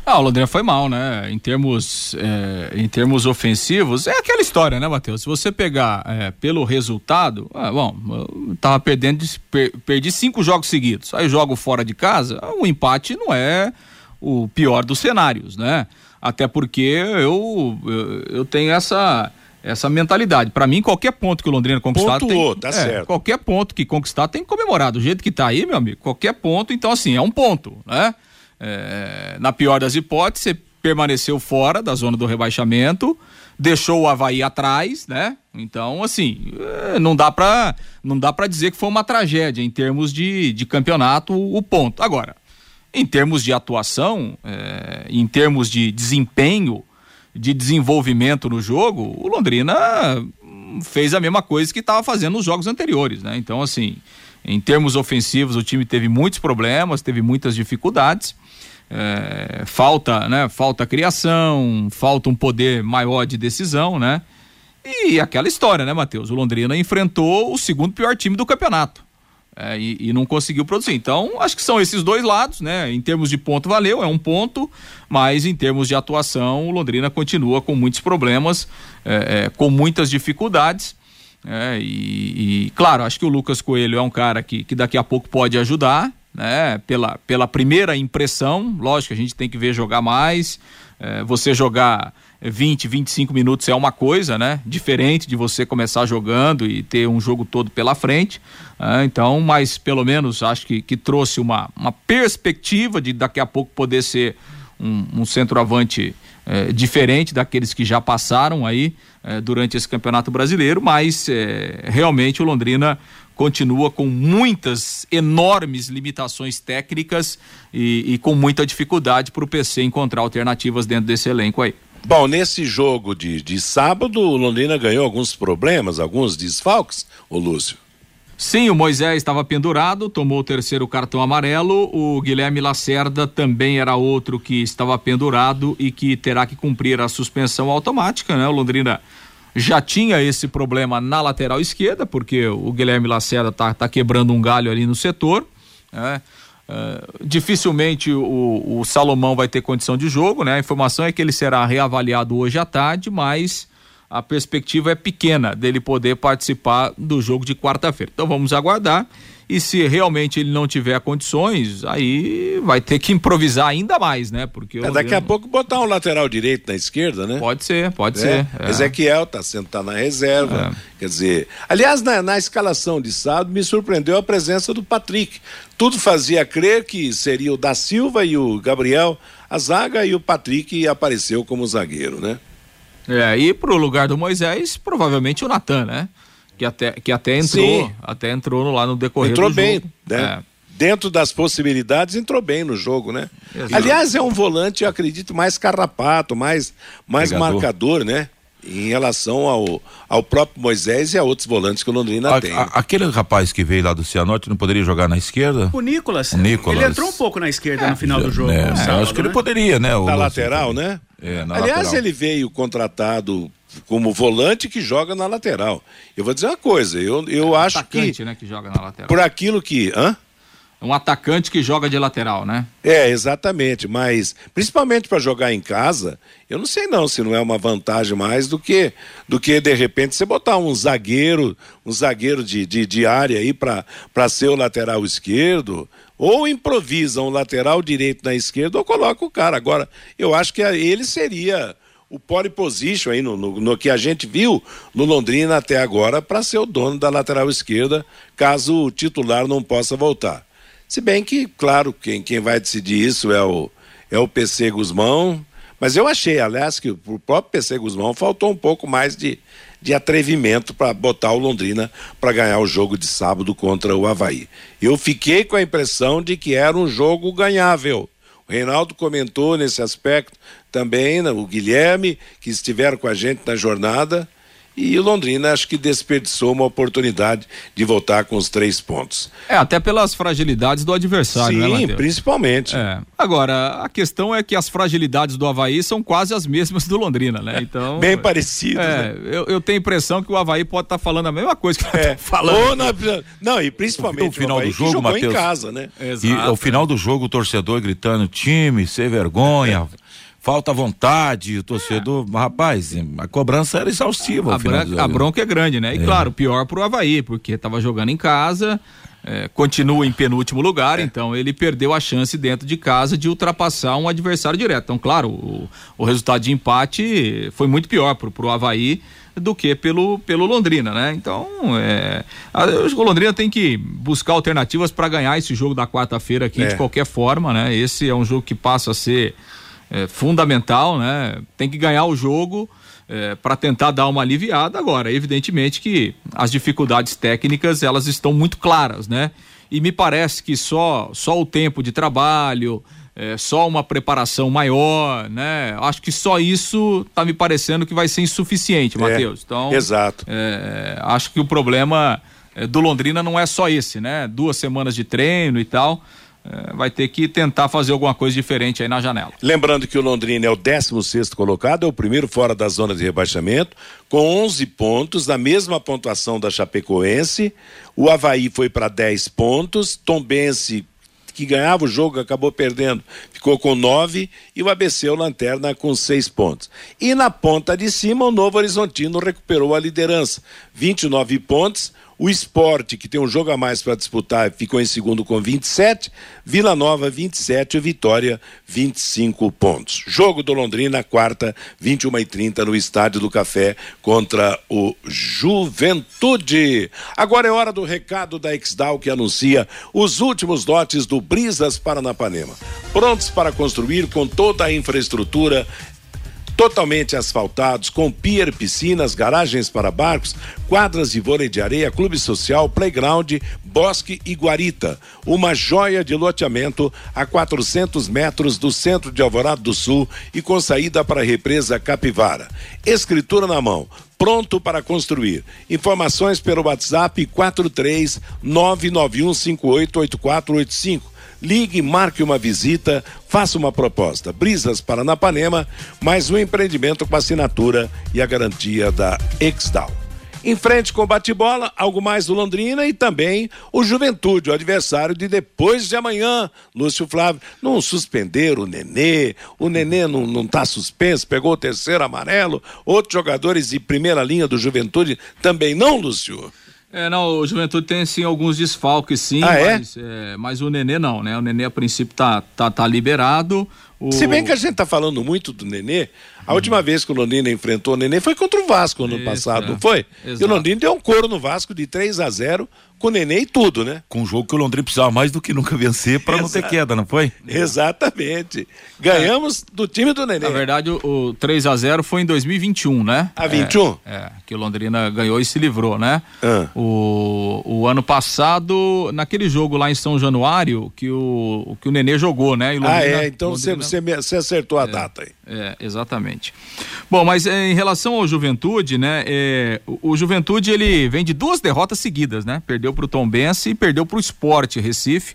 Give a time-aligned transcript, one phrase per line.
[0.07, 1.29] Ah, o Londrina foi mal, né?
[1.31, 5.21] Em termos, é, em termos ofensivos, é aquela história, né, Matheus?
[5.21, 10.43] Se você pegar é, pelo resultado, ah, bom, eu tava perdendo, de- per- perdi cinco
[10.43, 11.13] jogos seguidos.
[11.13, 13.71] Aí jogo fora de casa, o empate não é
[14.19, 15.87] o pior dos cenários, né?
[16.23, 19.31] Até porque eu, eu, eu tenho essa
[19.69, 20.51] essa mentalidade.
[20.51, 23.07] Para mim, qualquer ponto que o Londrina conquistar Pontuou, tem, tá é, certo.
[23.07, 24.91] qualquer ponto que conquistar tem que comemorar.
[24.91, 28.15] Do jeito que tá aí, meu amigo, qualquer ponto, então assim, é um ponto, né?
[28.59, 33.17] É, na pior das hipóteses, você permaneceu fora da zona do rebaixamento,
[33.59, 35.37] deixou o Havaí atrás, né?
[35.55, 36.55] Então, assim,
[36.95, 40.53] é, não dá pra, não dá pra dizer que foi uma tragédia em termos de,
[40.55, 42.03] de campeonato o ponto.
[42.03, 42.35] Agora,
[42.95, 46.83] em termos de atuação, é, em termos de desempenho,
[47.39, 49.75] de desenvolvimento no jogo, o Londrina
[50.83, 53.37] fez a mesma coisa que estava fazendo nos jogos anteriores, né?
[53.37, 53.97] Então, assim,
[54.45, 58.35] em termos ofensivos, o time teve muitos problemas, teve muitas dificuldades.
[58.91, 60.49] É, falta, né?
[60.49, 64.23] Falta criação, falta um poder maior de decisão, né?
[64.85, 66.31] E aquela história, né, Matheus?
[66.31, 69.05] O Londrina enfrentou o segundo pior time do campeonato.
[69.61, 70.95] É, e, e não conseguiu produzir.
[70.95, 72.93] Então, acho que são esses dois lados, né?
[72.93, 74.71] Em termos de ponto, valeu, é um ponto,
[75.09, 78.69] mas em termos de atuação, o Londrina continua com muitos problemas,
[79.05, 80.95] é, é, com muitas dificuldades.
[81.45, 84.97] é, e, e, claro, acho que o Lucas Coelho é um cara que, que daqui
[84.97, 86.79] a pouco pode ajudar, né?
[86.87, 90.61] Pela, pela primeira impressão, lógico, a gente tem que ver jogar mais.
[91.01, 94.61] é, você jogar 20, 25 minutos é uma coisa, né?
[94.65, 98.41] Diferente de você começar jogando e ter um jogo todo pela frente.
[98.79, 99.05] né?
[99.05, 103.73] então, mas pelo menos acho que, que trouxe uma, uma perspectiva de daqui a pouco
[103.75, 104.37] poder ser
[104.79, 106.15] um, um centroavante
[106.47, 112.41] eh, diferente daqueles que já passaram aí eh, durante esse campeonato brasileiro, mas eh, realmente
[112.41, 112.99] o Londrina
[113.35, 117.39] continua com muitas enormes limitações técnicas
[117.73, 121.75] e, e com muita dificuldade para o PC encontrar alternativas dentro desse elenco aí.
[122.09, 127.77] Bom, nesse jogo de, de sábado, o Londrina ganhou alguns problemas, alguns desfalques, ô Lúcio.
[128.35, 131.91] Sim, o Moisés estava pendurado, tomou o terceiro cartão amarelo.
[131.93, 137.11] O Guilherme Lacerda também era outro que estava pendurado e que terá que cumprir a
[137.11, 138.49] suspensão automática, né?
[138.49, 139.03] O Londrina
[139.55, 144.41] já tinha esse problema na lateral esquerda, porque o Guilherme Lacerda tá, tá quebrando um
[144.41, 145.47] galho ali no setor,
[145.93, 146.23] né?
[146.69, 150.55] Uh, dificilmente o, o Salomão vai ter condição de jogo, né?
[150.55, 153.67] A informação é que ele será reavaliado hoje à tarde, mas
[154.11, 158.11] a perspectiva é pequena dele poder participar do jogo de quarta-feira.
[158.15, 159.07] Então vamos aguardar.
[159.51, 164.47] E se realmente ele não tiver condições, aí vai ter que improvisar ainda mais, né?
[164.47, 167.39] Porque É, daqui a pouco botar um lateral direito na esquerda, né?
[167.39, 168.47] Pode ser, pode É, ser.
[168.61, 168.69] é.
[168.69, 170.77] Ezequiel tá sentado na reserva.
[170.99, 175.41] Quer dizer, aliás, na, na escalação de sábado me surpreendeu a presença do Patrick.
[175.79, 179.17] Tudo fazia crer que seria o da Silva e o Gabriel
[179.49, 182.39] a zaga e o Patrick apareceu como zagueiro, né?
[183.09, 186.09] É, e pro lugar do Moisés, provavelmente o Natan, né?
[186.57, 187.93] Que até, que até entrou, Sim.
[188.03, 189.89] até entrou no- lá no decorrer entrou do bem, jogo.
[190.09, 190.23] né?
[190.23, 190.39] É.
[190.71, 193.29] Dentro das possibilidades, entrou bem no jogo, né?
[193.55, 193.75] Exato.
[193.75, 196.73] Aliás, é um volante, eu acredito, mais carrapato, mais,
[197.07, 197.53] mais Pegador.
[197.53, 198.29] marcador, né?
[198.67, 202.53] Em relação ao, ao próprio Moisés e a outros volantes que o Londrina A- tem.
[202.53, 205.71] a- aquele rapaz que veio lá do Cianorte não poderia jogar na esquerda?
[205.73, 206.79] O Nicolas, O Nicolas.
[206.79, 208.51] ele entrou um pouco na esquerda no final do jogo.
[208.51, 209.35] É, eu sábado, acho que ele né?
[209.35, 209.91] poderia, né?
[209.91, 211.01] na lateral, né?
[211.23, 211.95] É, na Aliás, lateral.
[211.99, 213.51] ele veio contratado
[213.87, 215.83] como volante que joga na lateral.
[216.17, 218.35] Eu vou dizer uma coisa, eu, eu acho Atacante, que né?
[218.39, 219.09] Que joga na lateral.
[219.09, 219.93] por aquilo que.
[219.97, 220.17] Hã?
[220.81, 222.67] Um atacante que joga de lateral, né?
[222.85, 227.41] É, exatamente, mas principalmente para jogar em casa, eu não sei não se não é
[227.41, 228.93] uma vantagem mais do que
[229.29, 233.53] do que de repente você botar um zagueiro, um zagueiro de, de, de área aí
[233.53, 239.31] para ser o lateral esquerdo, ou improvisa um lateral direito na esquerda ou coloca o
[239.31, 239.57] cara.
[239.57, 239.89] Agora,
[240.19, 241.77] eu acho que ele seria
[242.11, 244.63] o pole position aí no, no, no, que a gente viu
[244.95, 249.63] no Londrina até agora para ser o dono da lateral esquerda, caso o titular não
[249.63, 250.48] possa voltar.
[250.89, 253.71] Se bem que, claro, quem, quem vai decidir isso é o,
[254.11, 255.45] é o PC Guzmão,
[255.79, 259.39] mas eu achei, aliás, que o próprio PC Guzmão faltou um pouco mais de,
[259.83, 264.49] de atrevimento para botar o Londrina para ganhar o jogo de sábado contra o Havaí.
[264.81, 268.09] Eu fiquei com a impressão de que era um jogo ganhável.
[268.49, 270.39] O Reinaldo comentou nesse aspecto
[270.73, 274.27] também, né, o Guilherme, que estiveram com a gente na jornada.
[274.79, 279.29] E o Londrina acho que desperdiçou uma oportunidade de voltar com os três pontos.
[279.49, 282.77] É, até pelas fragilidades do adversário, Sim, né, Sim, principalmente.
[282.77, 283.01] É.
[283.19, 287.43] Agora, a questão é que as fragilidades do Havaí são quase as mesmas do Londrina,
[287.43, 287.59] né?
[287.61, 287.99] Então.
[287.99, 288.81] Bem parecido.
[288.81, 289.15] É, né?
[289.25, 291.77] eu, eu, tenho a impressão que o Havaí pode estar tá falando a mesma coisa
[291.77, 292.15] que é.
[292.15, 292.79] tá falando.
[292.79, 292.95] Na,
[293.41, 295.35] não, e principalmente o final do jogo, Matheus.
[295.35, 295.89] em casa, né?
[296.01, 299.89] Exato, e ao final do jogo, o torcedor gritando: time, sem vergonha.
[299.93, 300.09] É
[300.49, 302.39] falta vontade, o torcedor, é.
[302.39, 304.55] rapaz, a cobrança era exaustiva.
[304.55, 305.95] A, branca, a bronca é grande, né?
[305.95, 306.03] E é.
[306.03, 308.81] claro, pior pro Havaí, porque estava jogando em casa,
[309.23, 311.03] é, continua em penúltimo lugar, é.
[311.03, 314.85] então ele perdeu a chance dentro de casa de ultrapassar um adversário direto.
[314.85, 315.69] Então, claro, o,
[315.99, 319.03] o resultado de empate foi muito pior pro, pro Havaí
[319.37, 321.13] do que pelo, pelo Londrina, né?
[321.13, 321.47] Então,
[321.79, 322.25] é,
[322.55, 326.73] a, o Londrina tem que buscar alternativas para ganhar esse jogo da quarta-feira aqui de
[326.73, 326.75] é.
[326.75, 327.77] qualquer forma, né?
[327.77, 329.35] Esse é um jogo que passa a ser
[329.91, 331.41] é, fundamental, né?
[331.57, 332.69] Tem que ganhar o jogo
[333.09, 334.79] é, para tentar dar uma aliviada.
[334.79, 339.31] Agora, evidentemente que as dificuldades técnicas elas estão muito claras, né?
[339.71, 342.83] E me parece que só só o tempo de trabalho,
[343.19, 345.77] é, só uma preparação maior, né?
[345.81, 349.43] Acho que só isso tá me parecendo que vai ser insuficiente, é, Matheus.
[349.45, 350.25] Então, exato.
[350.29, 352.23] É, acho que o problema
[352.55, 354.29] é, do Londrina não é só esse, né?
[354.29, 356.03] Duas semanas de treino e tal.
[356.51, 359.33] É, vai ter que tentar fazer alguma coisa diferente aí na janela.
[359.43, 363.05] Lembrando que o Londrina é o 16 colocado, é o primeiro fora da zona de
[363.05, 363.77] rebaixamento,
[364.09, 367.53] com 11 pontos, na mesma pontuação da Chapecoense.
[367.95, 370.87] O Havaí foi para 10 pontos, Tombense
[371.35, 373.01] que ganhava o jogo, acabou perdendo,
[373.33, 376.69] ficou com nove, e o ABC, o Lanterna, com seis pontos.
[377.01, 380.43] E na ponta de cima, o Novo Horizontino recuperou a liderança,
[380.75, 385.25] 29 pontos, o esporte, que tem um jogo a mais para disputar, ficou em segundo
[385.25, 386.11] com 27.
[386.45, 387.77] Vila Nova, 27.
[387.77, 390.03] E Vitória, 25 pontos.
[390.07, 396.91] Jogo do Londrina, quarta, 21 e 30 no Estádio do Café contra o Juventude.
[397.17, 402.55] Agora é hora do recado da Exdal que anuncia os últimos lotes do Brisas Paranapanema.
[402.93, 405.67] Prontos para construir com toda a infraestrutura
[406.59, 410.35] totalmente asfaltados, com pier, piscinas, garagens para barcos,
[410.67, 414.99] quadras de vôlei de areia, clube social, playground, bosque e guarita.
[415.25, 420.61] Uma joia de loteamento a 400 metros do centro de Alvorado do Sul e com
[420.61, 422.49] saída para a represa Capivara.
[422.85, 423.87] Escritura na mão
[424.19, 425.45] pronto para construir.
[425.71, 431.03] Informações pelo WhatsApp 43 991588485
[431.41, 434.33] Ligue, marque uma visita, faça uma proposta.
[434.33, 435.69] Brisas Paranapanema,
[436.01, 439.91] mais um empreendimento com assinatura e a garantia da Exdal.
[440.43, 445.15] Em frente com o bate-bola, algo mais do Londrina e também o Juventude, o adversário
[445.15, 446.51] de depois de amanhã.
[446.75, 452.03] Lúcio Flávio, não suspenderam o Nenê, o Nenê não, não tá suspenso, pegou o terceiro
[452.03, 452.63] amarelo.
[452.85, 456.53] Outros jogadores de primeira linha do Juventude também não, Lúcio?
[456.91, 460.01] É, não, o Juventude tem sim alguns desfalques, sim, ah, mas, é?
[460.01, 461.37] É, mas o Nenê não, né?
[461.37, 463.69] O Nenê a princípio tá, tá, tá liberado.
[464.01, 464.11] O...
[464.11, 466.09] Se bem que a gente tá falando muito do Nenê,
[466.47, 469.25] a última vez que o Londrina enfrentou o Nenê foi contra o Vasco no Isso,
[469.25, 469.69] passado, é.
[469.69, 470.07] não foi?
[470.25, 470.43] Exato.
[470.43, 472.67] E o Londrina deu um couro no Vasco de 3 a 0
[472.99, 474.03] com o Nenê e tudo, né?
[474.09, 476.63] Com um jogo que o Londrina precisava mais do que nunca vencer para não ter
[476.63, 477.33] queda, não foi?
[477.47, 478.67] Exatamente.
[479.01, 479.65] Ganhamos é.
[479.73, 480.41] do time do Nenê.
[480.41, 483.31] Na verdade, o, o 3 a 0 foi em 2021, né?
[483.37, 483.99] A 21?
[484.05, 486.21] É, é, que o Londrina ganhou e se livrou, né?
[486.43, 486.69] Ah.
[486.75, 492.19] O, o ano passado, naquele jogo lá em São Januário, que o, que o Nenê
[492.19, 492.73] jogou, né?
[492.73, 493.27] Londrina, ah, é?
[493.29, 494.19] Então você Londrina...
[494.19, 495.31] acertou a é, data aí.
[495.47, 496.53] É, exatamente.
[497.11, 499.25] Bom, mas é, em relação ao Juventude, né?
[499.27, 502.63] É, o, o Juventude, ele vem de duas derrotas seguidas, né?
[502.67, 505.35] Perdeu perdeu para o Tom Bense e perdeu para o Esporte Recife.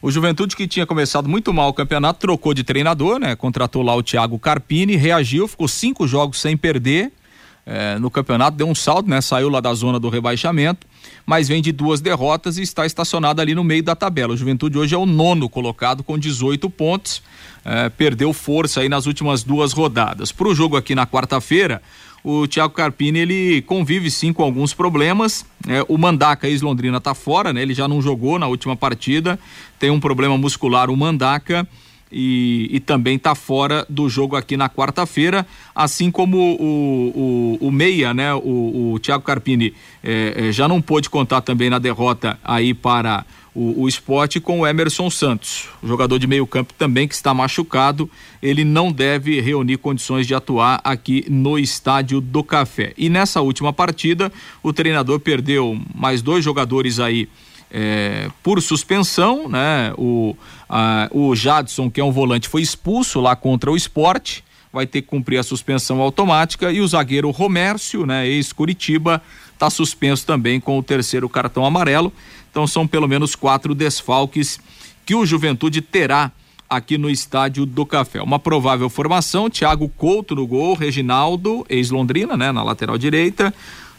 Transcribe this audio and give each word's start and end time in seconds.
O 0.00 0.10
Juventude, 0.10 0.56
que 0.56 0.66
tinha 0.66 0.86
começado 0.86 1.28
muito 1.28 1.52
mal 1.52 1.68
o 1.68 1.72
campeonato, 1.72 2.20
trocou 2.20 2.52
de 2.52 2.64
treinador, 2.64 3.18
né? 3.18 3.36
Contratou 3.36 3.82
lá 3.82 3.94
o 3.94 4.02
Thiago 4.02 4.38
Carpini, 4.38 4.96
reagiu, 4.96 5.46
ficou 5.46 5.68
cinco 5.68 6.06
jogos 6.06 6.40
sem 6.40 6.56
perder. 6.56 7.12
É, 7.64 7.96
no 8.00 8.10
campeonato 8.10 8.56
deu 8.56 8.66
um 8.66 8.74
salto, 8.74 9.08
né? 9.08 9.20
Saiu 9.20 9.48
lá 9.48 9.60
da 9.60 9.72
zona 9.74 9.98
do 10.00 10.08
rebaixamento. 10.08 10.86
mas 11.24 11.46
vem 11.46 11.62
de 11.62 11.70
duas 11.70 12.00
derrotas 12.00 12.58
e 12.58 12.62
está 12.62 12.84
estacionado 12.84 13.40
ali 13.40 13.54
no 13.54 13.62
meio 13.62 13.82
da 13.82 13.94
tabela. 13.94 14.34
O 14.34 14.36
Juventude 14.36 14.78
hoje 14.78 14.94
é 14.94 14.98
o 14.98 15.06
nono 15.06 15.48
colocado 15.48 16.02
com 16.02 16.18
18 16.18 16.68
pontos, 16.70 17.22
é, 17.64 17.88
perdeu 17.88 18.32
força 18.32 18.80
aí 18.80 18.88
nas 18.88 19.06
últimas 19.06 19.44
duas 19.44 19.72
rodadas. 19.72 20.32
Para 20.32 20.48
o 20.48 20.54
jogo 20.54 20.76
aqui 20.76 20.96
na 20.96 21.06
quarta-feira, 21.06 21.80
o 22.24 22.46
Thiago 22.46 22.72
Carpini 22.72 23.18
ele 23.18 23.62
convive 23.62 24.10
sim 24.10 24.32
com 24.32 24.42
alguns 24.42 24.72
problemas. 24.72 25.44
É, 25.66 25.84
o 25.88 25.98
Mandaca 25.98 26.48
ex-Londrina 26.48 26.98
está 26.98 27.14
fora, 27.14 27.52
né? 27.52 27.62
Ele 27.62 27.74
já 27.74 27.88
não 27.88 28.00
jogou 28.00 28.38
na 28.38 28.46
última 28.46 28.76
partida, 28.76 29.38
tem 29.78 29.90
um 29.90 29.98
problema 29.98 30.38
muscular 30.38 30.88
o 30.90 30.96
Mandaca 30.96 31.66
e, 32.12 32.68
e 32.70 32.78
também 32.78 33.16
está 33.16 33.34
fora 33.34 33.86
do 33.88 34.08
jogo 34.08 34.36
aqui 34.36 34.56
na 34.56 34.68
quarta-feira, 34.68 35.46
assim 35.74 36.10
como 36.10 36.36
o, 36.36 37.58
o, 37.60 37.66
o, 37.66 37.72
Meia, 37.72 38.12
né? 38.12 38.34
O, 38.34 38.92
o 38.92 38.98
Thiago 39.00 39.24
Carpini 39.24 39.74
é, 40.04 40.48
é, 40.48 40.52
já 40.52 40.68
não 40.68 40.80
pôde 40.82 41.08
contar 41.08 41.40
também 41.40 41.70
na 41.70 41.78
derrota 41.78 42.38
aí 42.44 42.74
para 42.74 43.24
o, 43.54 43.82
o 43.82 43.88
esporte 43.88 44.40
com 44.40 44.60
o 44.60 44.66
Emerson 44.66 45.10
Santos, 45.10 45.68
jogador 45.82 46.18
de 46.18 46.26
meio 46.26 46.46
campo 46.46 46.72
também 46.74 47.06
que 47.06 47.14
está 47.14 47.34
machucado, 47.34 48.10
ele 48.42 48.64
não 48.64 48.90
deve 48.90 49.40
reunir 49.40 49.76
condições 49.76 50.26
de 50.26 50.34
atuar 50.34 50.80
aqui 50.82 51.26
no 51.28 51.58
estádio 51.58 52.20
do 52.20 52.42
Café. 52.42 52.94
E 52.96 53.08
nessa 53.08 53.40
última 53.40 53.72
partida, 53.72 54.32
o 54.62 54.72
treinador 54.72 55.20
perdeu 55.20 55.78
mais 55.94 56.22
dois 56.22 56.44
jogadores 56.44 56.98
aí 56.98 57.28
é, 57.70 58.30
por 58.42 58.60
suspensão, 58.60 59.48
né? 59.48 59.92
O, 59.96 60.36
a, 60.68 61.08
o 61.10 61.34
Jadson, 61.34 61.90
que 61.90 62.00
é 62.00 62.04
um 62.04 62.12
volante, 62.12 62.48
foi 62.48 62.62
expulso 62.62 63.20
lá 63.20 63.34
contra 63.34 63.70
o 63.70 63.76
esporte, 63.76 64.44
vai 64.72 64.86
ter 64.86 65.02
que 65.02 65.08
cumprir 65.08 65.38
a 65.38 65.42
suspensão 65.42 66.00
automática, 66.00 66.72
e 66.72 66.80
o 66.80 66.86
zagueiro 66.86 67.30
Romércio, 67.30 68.06
né, 68.06 68.26
ex-Curitiba, 68.26 69.22
está 69.52 69.68
suspenso 69.68 70.26
também 70.26 70.58
com 70.58 70.78
o 70.78 70.82
terceiro 70.82 71.28
cartão 71.28 71.64
amarelo. 71.64 72.12
Então 72.52 72.66
são 72.66 72.86
pelo 72.86 73.08
menos 73.08 73.34
quatro 73.34 73.74
desfalques 73.74 74.60
que 75.04 75.14
o 75.14 75.24
Juventude 75.24 75.80
terá 75.80 76.30
aqui 76.68 76.96
no 76.98 77.08
estádio 77.08 77.64
do 77.64 77.84
Café. 77.84 78.20
Uma 78.22 78.38
provável 78.38 78.88
formação: 78.90 79.48
Thiago 79.48 79.88
Couto 79.88 80.34
no 80.34 80.46
gol, 80.46 80.74
Reginaldo, 80.74 81.66
ex-Londrina, 81.68 82.36
né, 82.36 82.52
na 82.52 82.62
lateral 82.62 82.98
direita, 82.98 83.52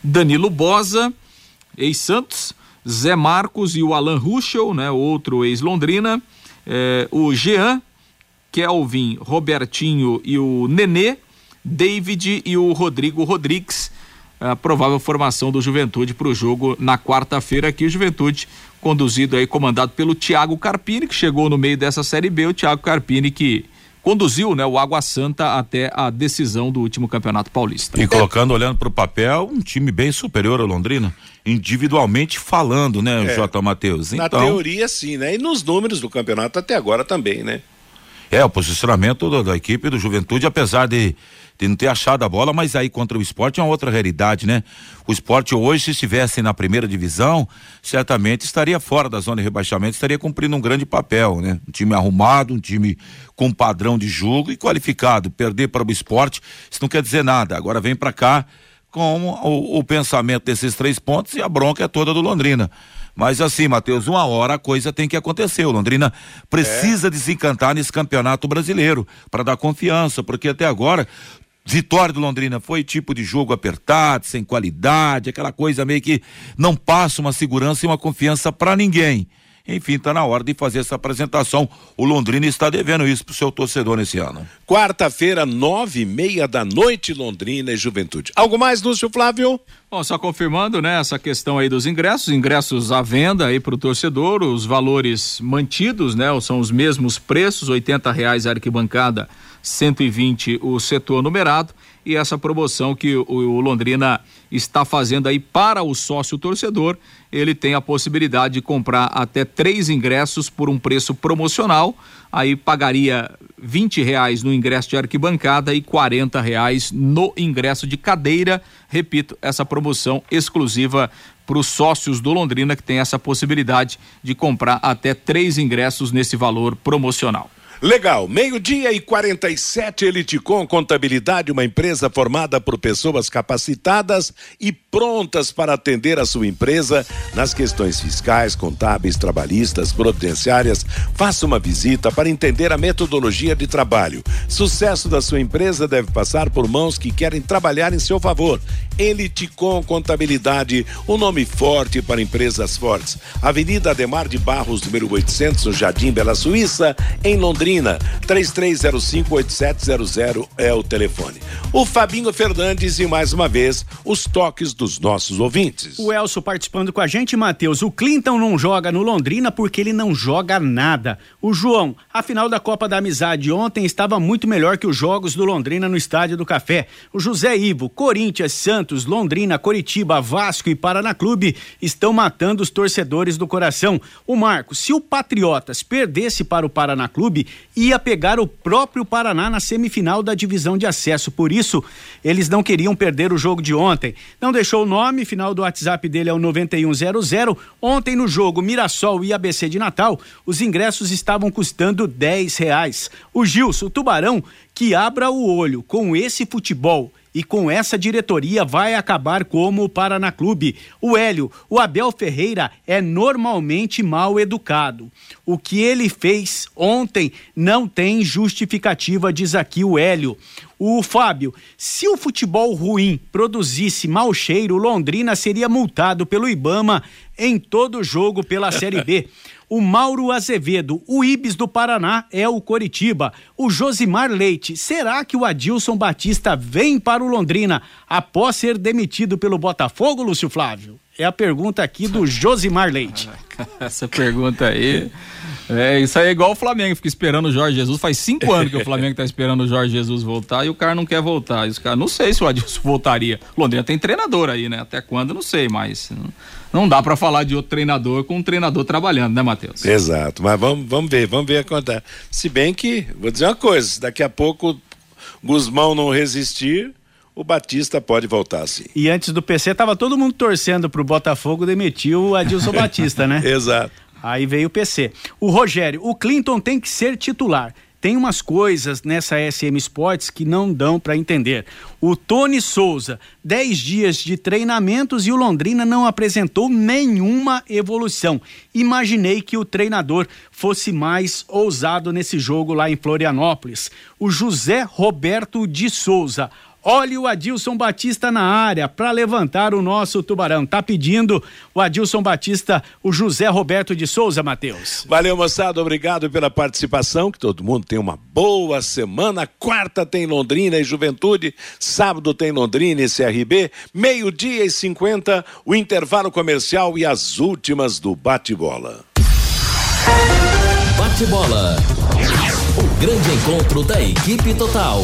Danilo 0.03 0.51
Bosa, 0.51 1.11
ex-Santos, 1.75 2.53
Zé 2.87 3.15
Marcos 3.15 3.75
e 3.75 3.81
o 3.81 3.93
Alan 3.93 4.19
Ruschel, 4.19 4.73
né? 4.73 4.91
Outro 4.91 5.43
ex-Londrina, 5.43 6.21
eh, 6.67 7.07
o 7.09 7.33
Jean, 7.33 7.81
Kelvin, 8.51 9.17
Robertinho 9.19 10.21
e 10.23 10.37
o 10.37 10.67
Nenê, 10.67 11.17
David 11.65 12.43
e 12.45 12.55
o 12.55 12.71
Rodrigo 12.71 13.23
Rodrigues. 13.23 13.91
A 14.43 14.57
provável 14.57 14.99
formação 14.99 15.51
do 15.51 15.61
Juventude 15.61 16.13
para 16.13 16.27
o 16.27 16.35
jogo 16.35 16.75
na 16.77 16.97
quarta-feira 16.97 17.69
aqui. 17.69 17.85
O 17.85 17.89
Juventude 17.89 18.47
conduzido 18.81 19.37
aí, 19.37 19.47
comandado 19.47 19.93
pelo 19.93 20.13
Thiago 20.13 20.57
Carpini, 20.57 21.07
que 21.07 21.15
chegou 21.15 21.49
no 21.49 21.57
meio 21.57 21.77
dessa 21.77 22.03
Série 22.03 22.29
B. 22.29 22.47
O 22.47 22.53
Thiago 22.53 22.81
Carpini 22.81 23.31
que 23.31 23.63
conduziu 24.01 24.53
né, 24.53 24.65
o 24.65 24.77
Água 24.77 25.01
Santa 25.01 25.57
até 25.57 25.89
a 25.93 26.09
decisão 26.09 26.69
do 26.69 26.81
último 26.81 27.07
Campeonato 27.07 27.49
Paulista. 27.49 27.99
E 28.03 28.05
colocando, 28.05 28.53
olhando 28.53 28.77
para 28.77 28.89
o 28.89 28.91
papel, 28.91 29.49
um 29.49 29.61
time 29.61 29.93
bem 29.93 30.11
superior 30.11 30.59
ao 30.59 30.67
Londrina, 30.67 31.15
individualmente 31.45 32.37
falando, 32.37 33.01
né, 33.01 33.23
é, 33.23 33.33
J. 33.33 33.61
Matheus? 33.61 34.11
Então, 34.11 34.25
na 34.25 34.29
teoria, 34.29 34.89
sim, 34.89 35.15
né? 35.15 35.35
E 35.35 35.37
nos 35.37 35.63
números 35.63 36.01
do 36.01 36.09
campeonato 36.09 36.59
até 36.59 36.75
agora 36.75 37.05
também, 37.05 37.43
né? 37.43 37.61
É, 38.29 38.43
o 38.43 38.49
posicionamento 38.49 39.29
da, 39.29 39.41
da 39.41 39.55
equipe 39.55 39.89
do 39.89 39.97
Juventude, 39.97 40.45
apesar 40.45 40.87
de 40.87 41.15
de 41.63 41.69
não 41.69 41.77
ter 41.77 41.87
achado 41.87 42.25
a 42.25 42.29
bola, 42.29 42.51
mas 42.51 42.75
aí 42.75 42.89
contra 42.89 43.17
o 43.17 43.21
esporte 43.21 43.61
é 43.61 43.63
uma 43.63 43.69
outra 43.69 43.89
realidade, 43.89 44.45
né? 44.45 44.63
O 45.07 45.13
esporte 45.13 45.55
hoje, 45.55 45.85
se 45.85 45.91
estivesse 45.91 46.41
na 46.41 46.53
primeira 46.53 46.85
divisão, 46.85 47.47
certamente 47.81 48.41
estaria 48.41 48.79
fora 48.81 49.09
da 49.09 49.21
zona 49.21 49.37
de 49.37 49.43
rebaixamento, 49.43 49.93
estaria 49.93 50.19
cumprindo 50.19 50.57
um 50.57 50.59
grande 50.59 50.85
papel, 50.85 51.39
né? 51.39 51.61
Um 51.65 51.71
time 51.71 51.93
arrumado, 51.93 52.53
um 52.53 52.59
time 52.59 52.97
com 53.33 53.49
padrão 53.49 53.97
de 53.97 54.09
jogo 54.09 54.51
e 54.51 54.57
qualificado. 54.57 55.31
Perder 55.31 55.69
para 55.69 55.87
o 55.87 55.91
esporte, 55.91 56.41
isso 56.69 56.81
não 56.81 56.89
quer 56.89 57.01
dizer 57.01 57.23
nada. 57.23 57.55
Agora 57.55 57.79
vem 57.79 57.95
para 57.95 58.11
cá 58.11 58.45
com 58.91 59.29
o, 59.29 59.79
o 59.79 59.83
pensamento 59.85 60.43
desses 60.43 60.75
três 60.75 60.99
pontos 60.99 61.33
e 61.33 61.41
a 61.41 61.47
bronca 61.47 61.85
é 61.85 61.87
toda 61.87 62.13
do 62.13 62.19
Londrina. 62.19 62.69
Mas 63.15 63.41
assim, 63.41 63.67
Matheus, 63.67 64.07
uma 64.07 64.25
hora 64.25 64.55
a 64.55 64.59
coisa 64.59 64.91
tem 64.91 65.07
que 65.07 65.15
acontecer. 65.15 65.65
O 65.65 65.71
Londrina 65.71 66.11
precisa 66.49 67.07
é. 67.07 67.09
desencantar 67.09 67.75
nesse 67.75 67.91
campeonato 67.91 68.47
brasileiro 68.47 69.07
para 69.29 69.43
dar 69.43 69.57
confiança, 69.57 70.23
porque 70.23 70.49
até 70.49 70.65
agora 70.65 71.07
Vitória 71.65 72.13
do 72.13 72.19
Londrina 72.19 72.59
foi 72.59 72.83
tipo 72.83 73.13
de 73.13 73.23
jogo 73.23 73.53
apertado, 73.53 74.25
sem 74.25 74.43
qualidade, 74.43 75.29
aquela 75.29 75.51
coisa 75.51 75.85
meio 75.85 76.01
que 76.01 76.21
não 76.57 76.75
passa 76.75 77.21
uma 77.21 77.31
segurança 77.31 77.85
e 77.85 77.87
uma 77.87 77.97
confiança 77.97 78.51
para 78.51 78.75
ninguém. 78.75 79.27
Enfim, 79.65 79.93
está 79.93 80.13
na 80.13 80.25
hora 80.25 80.43
de 80.43 80.53
fazer 80.53 80.79
essa 80.79 80.95
apresentação. 80.95 81.69
O 81.95 82.03
Londrina 82.03 82.45
está 82.45 82.69
devendo 82.69 83.07
isso 83.07 83.23
pro 83.23 83.33
seu 83.33 83.49
torcedor 83.49 83.95
nesse 83.95 84.17
ano. 84.17 84.45
Quarta-feira, 84.67 85.45
nove 85.45 86.01
e 86.01 86.05
meia 86.05 86.45
da 86.49 86.65
noite, 86.65 87.13
Londrina 87.13 87.71
e 87.71 87.77
Juventude. 87.77 88.33
Algo 88.35 88.57
mais, 88.57 88.81
Lúcio 88.81 89.09
Flávio? 89.09 89.57
Bom, 89.89 90.03
só 90.03 90.17
confirmando, 90.19 90.81
né, 90.81 90.99
essa 90.99 91.17
questão 91.17 91.57
aí 91.57 91.69
dos 91.69 91.85
ingressos, 91.85 92.33
ingressos 92.33 92.91
à 92.91 93.01
venda 93.01 93.45
aí 93.45 93.57
para 93.57 93.73
o 93.73 93.77
torcedor, 93.77 94.43
os 94.43 94.65
valores 94.65 95.39
mantidos, 95.39 96.13
né, 96.13 96.27
são 96.41 96.59
os 96.59 96.69
mesmos 96.69 97.17
preços, 97.17 97.69
oitenta 97.69 98.11
reais 98.11 98.45
a 98.45 98.49
arquibancada 98.49 99.29
120 99.63 100.59
o 100.61 100.79
setor 100.79 101.23
numerado 101.23 101.73
e 102.05 102.15
essa 102.15 102.37
promoção 102.37 102.93
que 102.93 103.15
o, 103.15 103.25
o 103.27 103.61
Londrina 103.61 104.19
está 104.51 104.83
fazendo 104.83 105.27
aí 105.27 105.39
para 105.39 105.81
o 105.81 105.95
sócio 105.95 106.37
torcedor, 106.37 106.97
ele 107.31 107.55
tem 107.55 107.73
a 107.73 107.81
possibilidade 107.81 108.55
de 108.55 108.61
comprar 108.61 109.05
até 109.05 109.45
três 109.45 109.89
ingressos 109.89 110.49
por 110.49 110.69
um 110.69 110.77
preço 110.77 111.15
promocional, 111.15 111.95
aí 112.31 112.55
pagaria 112.55 113.31
20 113.57 114.03
reais 114.03 114.43
no 114.43 114.53
ingresso 114.53 114.89
de 114.89 114.97
arquibancada 114.97 115.73
e 115.73 115.81
40 115.81 116.41
reais 116.41 116.91
no 116.91 117.33
ingresso 117.37 117.87
de 117.87 117.95
cadeira. 117.95 118.61
Repito, 118.89 119.37
essa 119.41 119.65
promoção 119.65 120.21
exclusiva 120.29 121.09
para 121.45 121.57
os 121.57 121.67
sócios 121.67 122.19
do 122.19 122.33
Londrina 122.33 122.75
que 122.75 122.83
tem 122.83 122.99
essa 122.99 123.17
possibilidade 123.17 123.97
de 124.21 124.35
comprar 124.35 124.79
até 124.81 125.13
três 125.13 125.57
ingressos 125.57 126.11
nesse 126.11 126.35
valor 126.35 126.75
promocional. 126.75 127.49
Legal, 127.83 128.29
meio-dia 128.29 128.93
e 128.93 129.01
47, 129.01 130.05
Eliticom 130.05 130.65
Contabilidade, 130.65 131.51
uma 131.51 131.65
empresa 131.65 132.09
formada 132.09 132.61
por 132.61 132.77
pessoas 132.77 133.27
capacitadas 133.27 134.33
e 134.57 134.71
prontas 134.71 135.51
para 135.51 135.73
atender 135.73 136.17
a 136.17 136.25
sua 136.25 136.47
empresa 136.47 137.05
nas 137.33 137.53
questões 137.53 137.99
fiscais, 137.99 138.55
contábeis, 138.55 139.17
trabalhistas, 139.17 139.91
providenciárias. 139.91 140.85
Faça 141.13 141.45
uma 141.45 141.59
visita 141.59 142.09
para 142.09 142.29
entender 142.29 142.71
a 142.71 142.77
metodologia 142.77 143.53
de 143.53 143.67
trabalho. 143.67 144.23
Sucesso 144.47 145.09
da 145.09 145.21
sua 145.21 145.41
empresa 145.41 145.85
deve 145.85 146.09
passar 146.09 146.49
por 146.49 146.65
mãos 146.69 146.97
que 146.97 147.11
querem 147.11 147.41
trabalhar 147.41 147.91
em 147.91 147.99
seu 147.99 148.17
favor. 148.17 148.61
Eliticom 148.97 149.83
Contabilidade, 149.83 150.85
um 151.05 151.17
nome 151.17 151.43
forte 151.43 152.01
para 152.01 152.21
empresas 152.21 152.77
fortes. 152.77 153.17
Avenida 153.41 153.91
Ademar 153.91 154.29
de 154.29 154.37
Barros, 154.37 154.81
número 154.83 155.11
800, 155.11 155.65
no 155.65 155.73
Jardim 155.73 156.13
Bela 156.13 156.33
Suíça, 156.33 156.95
em 157.25 157.35
Londrina. 157.35 157.72
Londrina. 157.73 157.97
33058700 158.27 160.47
é 160.57 160.73
o 160.73 160.83
telefone. 160.83 161.39
O 161.71 161.85
Fabinho 161.85 162.31
Fernandes 162.31 162.99
e 162.99 163.07
mais 163.07 163.33
uma 163.33 163.49
vez 163.49 163.85
os 164.05 164.25
toques 164.25 164.73
dos 164.73 164.99
nossos 164.99 165.39
ouvintes. 165.39 165.97
O 165.99 166.11
Elcio 166.11 166.41
participando 166.41 166.91
com 166.93 167.01
a 167.01 167.07
gente, 167.07 167.35
Matheus. 167.35 167.81
O 167.81 167.91
Clinton 167.91 168.37
não 168.37 168.57
joga 168.57 168.91
no 168.91 169.01
Londrina 169.01 169.51
porque 169.51 169.81
ele 169.81 169.93
não 169.93 170.13
joga 170.13 170.59
nada. 170.59 171.17
O 171.41 171.53
João, 171.53 171.95
a 172.13 172.21
final 172.21 172.47
da 172.47 172.59
Copa 172.59 172.87
da 172.87 172.97
Amizade 172.97 173.51
ontem 173.51 173.85
estava 173.85 174.19
muito 174.19 174.47
melhor 174.47 174.77
que 174.77 174.87
os 174.87 174.95
jogos 174.95 175.35
do 175.35 175.43
Londrina 175.43 175.89
no 175.89 175.97
Estádio 175.97 176.37
do 176.37 176.45
Café. 176.45 176.87
O 177.11 177.19
José 177.19 177.57
Ivo, 177.57 177.89
Corinthians, 177.89 178.53
Santos, 178.53 179.05
Londrina, 179.05 179.57
Coritiba, 179.57 180.21
Vasco 180.21 180.69
e 180.69 180.75
Paraná 180.75 181.13
Clube 181.13 181.55
estão 181.81 182.13
matando 182.13 182.63
os 182.63 182.69
torcedores 182.69 183.37
do 183.37 183.47
coração. 183.47 183.99
O 184.25 184.35
Marco, 184.35 184.75
se 184.75 184.93
o 184.93 185.01
Patriotas 185.01 185.83
perdesse 185.83 186.43
para 186.43 186.65
o 186.65 186.69
Paraná 186.69 187.07
Clube, 187.07 187.47
ia 187.75 187.97
pegar 187.97 188.39
o 188.39 188.47
próprio 188.47 189.03
Paraná 189.03 189.49
na 189.49 189.59
semifinal 189.59 190.21
da 190.21 190.33
divisão 190.33 190.77
de 190.77 190.85
acesso. 190.85 191.31
Por 191.31 191.51
isso, 191.51 191.83
eles 192.23 192.49
não 192.49 192.63
queriam 192.63 192.95
perder 192.95 193.33
o 193.33 193.37
jogo 193.37 193.61
de 193.61 193.73
ontem. 193.73 194.15
Não 194.39 194.51
deixou 194.51 194.83
o 194.83 194.85
nome, 194.85 195.25
final 195.25 195.53
do 195.53 195.61
WhatsApp 195.63 196.07
dele 196.07 196.29
é 196.29 196.33
o 196.33 196.39
9100. 196.39 197.57
Ontem 197.81 198.15
no 198.15 198.27
jogo 198.27 198.61
Mirassol 198.61 199.23
e 199.23 199.33
ABC 199.33 199.67
de 199.69 199.79
Natal, 199.79 200.19
os 200.45 200.61
ingressos 200.61 201.11
estavam 201.11 201.49
custando 201.49 202.07
10 202.07 202.57
reais. 202.57 203.09
O 203.33 203.45
Gilson, 203.45 203.87
o 203.87 203.89
Tubarão, 203.89 204.43
que 204.73 204.95
abra 204.95 205.29
o 205.29 205.55
olho 205.55 205.83
com 205.83 206.15
esse 206.15 206.45
futebol 206.45 207.11
e 207.33 207.43
com 207.43 207.69
essa 207.69 207.97
diretoria 207.97 208.63
vai 208.63 208.93
acabar 208.95 209.43
como 209.43 209.83
o 209.83 209.89
Paraná 209.89 210.31
Clube. 210.31 210.75
O 211.01 211.17
Hélio, 211.17 211.51
o 211.69 211.79
Abel 211.79 212.11
Ferreira 212.11 212.71
é 212.85 213.01
normalmente 213.01 214.03
mal 214.03 214.39
educado. 214.39 215.11
O 215.45 215.57
que 215.57 215.81
ele 215.81 216.09
fez 216.09 216.67
ontem 216.75 217.31
não 217.55 217.87
tem 217.87 218.23
justificativa, 218.23 219.33
diz 219.33 219.55
aqui 219.55 219.83
o 219.83 219.97
Hélio. 219.97 220.37
O 220.77 221.01
Fábio, 221.01 221.53
se 221.77 222.07
o 222.07 222.17
futebol 222.17 222.73
ruim 222.73 223.19
produzisse 223.31 224.07
mau 224.07 224.33
cheiro, 224.33 224.75
Londrina 224.75 225.35
seria 225.35 225.69
multado 225.69 226.25
pelo 226.25 226.49
Ibama 226.49 227.01
em 227.37 227.57
todo 227.57 228.03
jogo 228.03 228.43
pela 228.43 228.71
Série 228.71 229.03
B. 229.03 229.27
O 229.75 229.81
Mauro 229.81 230.31
Azevedo, 230.31 231.01
o 231.07 231.23
Ibis 231.23 231.55
do 231.55 231.67
Paraná 231.67 232.25
é 232.31 232.47
o 232.47 232.61
Coritiba. 232.61 233.33
O 233.57 233.71
Josimar 233.71 234.29
Leite, 234.29 234.77
será 234.77 235.25
que 235.25 235.35
o 235.35 235.43
Adilson 235.43 235.97
Batista 235.97 236.55
vem 236.55 236.99
para 236.99 237.23
o 237.23 237.27
Londrina 237.27 237.81
após 238.07 238.55
ser 238.55 238.77
demitido 238.77 239.35
pelo 239.35 239.57
Botafogo, 239.57 240.21
Lúcio 240.21 240.47
Flávio? 240.47 240.99
É 241.17 241.25
a 241.25 241.31
pergunta 241.31 241.83
aqui 241.83 242.07
do 242.07 242.25
Josimar 242.25 242.91
Leite. 242.91 243.29
Essa 243.79 244.07
pergunta 244.07 244.67
aí. 244.67 245.11
É, 245.69 245.99
isso 245.99 246.17
aí 246.17 246.27
é 246.27 246.31
igual 246.31 246.51
o 246.51 246.55
Flamengo, 246.55 246.95
fica 246.95 247.07
esperando 247.07 247.49
o 247.49 247.51
Jorge 247.51 247.77
Jesus. 247.77 248.01
Faz 248.01 248.17
cinco 248.17 248.51
anos 248.51 248.71
que 248.71 248.77
o 248.77 248.83
Flamengo 248.83 249.15
tá 249.15 249.23
esperando 249.23 249.61
o 249.61 249.67
Jorge 249.67 249.91
Jesus 249.91 250.23
voltar 250.23 250.65
e 250.65 250.69
o 250.69 250.75
cara 250.75 250.95
não 250.95 251.05
quer 251.05 251.21
voltar. 251.21 251.67
E 251.67 251.69
os 251.69 251.77
cara, 251.77 251.95
não 251.95 252.07
sei 252.07 252.33
se 252.33 252.43
o 252.43 252.47
Adilson 252.47 252.81
voltaria. 252.83 253.39
Londrina 253.55 253.83
tem 253.83 253.97
treinador 253.97 254.49
aí, 254.49 254.67
né? 254.67 254.79
Até 254.79 255.01
quando, 255.01 255.35
não 255.35 255.41
sei, 255.43 255.69
mas 255.69 256.11
não 256.71 256.89
dá 256.89 257.01
para 257.03 257.15
falar 257.15 257.43
de 257.43 257.55
outro 257.55 257.69
treinador 257.69 258.23
com 258.23 258.37
um 258.37 258.43
treinador 258.43 258.83
trabalhando, 258.83 259.35
né, 259.35 259.41
Matheus? 259.43 259.85
Exato, 259.85 260.41
mas 260.41 260.59
vamos, 260.59 260.87
vamos 260.87 261.11
ver, 261.11 261.27
vamos 261.27 261.45
ver 261.45 261.59
acontece. 261.59 262.03
Se 262.31 262.49
bem 262.49 262.73
que, 262.73 263.05
vou 263.19 263.29
dizer 263.29 263.45
uma 263.45 263.55
coisa, 263.55 264.01
daqui 264.01 264.23
a 264.23 264.29
pouco 264.29 264.79
Guzmão 265.43 265.93
não 265.93 266.09
resistir, 266.09 266.91
o 267.35 267.43
Batista 267.43 267.99
pode 267.99 268.27
voltar 268.27 268.67
sim. 268.67 268.85
E 268.95 269.09
antes 269.09 269.29
do 269.29 269.41
PC, 269.41 269.73
tava 269.73 269.95
todo 269.95 270.17
mundo 270.17 270.33
torcendo 270.33 270.89
pro 270.89 271.03
Botafogo 271.03 271.65
demitir 271.65 272.17
o 272.17 272.35
Adilson 272.35 272.71
Batista, 272.73 273.27
né? 273.27 273.41
Exato. 273.43 273.91
Aí 274.21 274.45
veio 274.45 274.67
o 274.67 274.69
PC. 274.69 275.11
O 275.39 275.49
Rogério, 275.49 275.99
o 276.03 276.15
Clinton 276.15 276.59
tem 276.59 276.79
que 276.79 276.87
ser 276.87 277.17
titular. 277.17 277.73
Tem 277.99 278.17
umas 278.17 278.41
coisas 278.41 279.01
nessa 279.01 279.37
SM 279.49 279.77
Sports 279.77 280.29
que 280.29 280.43
não 280.43 280.73
dão 280.73 280.99
para 280.99 281.15
entender. 281.15 281.65
O 282.01 282.17
Tony 282.17 282.61
Souza, 282.61 283.17
10 283.45 283.77
dias 283.77 284.17
de 284.17 284.35
treinamentos 284.35 285.25
e 285.25 285.31
o 285.31 285.37
Londrina 285.37 285.85
não 285.85 286.05
apresentou 286.05 286.67
nenhuma 286.67 287.63
evolução. 287.69 288.41
Imaginei 288.75 289.41
que 289.41 289.55
o 289.57 289.63
treinador 289.63 290.27
fosse 290.51 290.91
mais 290.91 291.45
ousado 291.47 292.11
nesse 292.11 292.37
jogo 292.37 292.73
lá 292.73 292.89
em 292.89 292.97
Florianópolis. 292.97 293.89
O 294.19 294.29
José 294.29 294.83
Roberto 294.83 295.65
de 295.65 295.89
Souza. 295.89 296.51
Olha 296.83 297.19
o 297.19 297.25
Adilson 297.25 297.77
Batista 297.77 298.29
na 298.29 298.41
área 298.41 298.89
para 298.89 299.09
levantar 299.11 299.73
o 299.73 299.81
nosso 299.81 300.21
tubarão. 300.21 300.65
Tá 300.65 300.83
pedindo 300.83 301.41
o 301.73 301.79
Adilson 301.79 302.21
Batista, 302.21 302.83
o 303.01 303.11
José 303.11 303.47
Roberto 303.47 303.95
de 303.95 304.05
Souza, 304.05 304.43
Matheus. 304.43 305.05
Valeu, 305.07 305.37
moçada. 305.37 305.81
Obrigado 305.81 306.29
pela 306.29 306.49
participação. 306.49 307.31
Que 307.31 307.39
todo 307.39 307.63
mundo 307.63 307.85
tenha 307.85 308.01
uma 308.01 308.19
boa 308.33 308.81
semana. 308.81 309.47
Quarta 309.47 310.05
tem 310.05 310.25
Londrina 310.25 310.77
e 310.77 310.83
Juventude. 310.83 311.55
Sábado 311.79 312.33
tem 312.33 312.51
Londrina 312.51 313.01
e 313.01 313.09
CRB. 313.09 313.71
Meio-dia 313.93 314.65
e 314.65 314.69
50, 314.69 315.45
o 315.65 315.73
intervalo 315.73 316.29
comercial 316.29 316.97
e 316.97 317.05
as 317.05 317.39
últimas 317.39 317.97
do 317.99 318.13
bate-bola. 318.13 319.05
Bate-bola. 320.97 321.77
O 322.77 322.99
grande 322.99 323.31
encontro 323.31 323.83
da 323.83 324.01
equipe 324.01 324.53
total. 324.53 325.03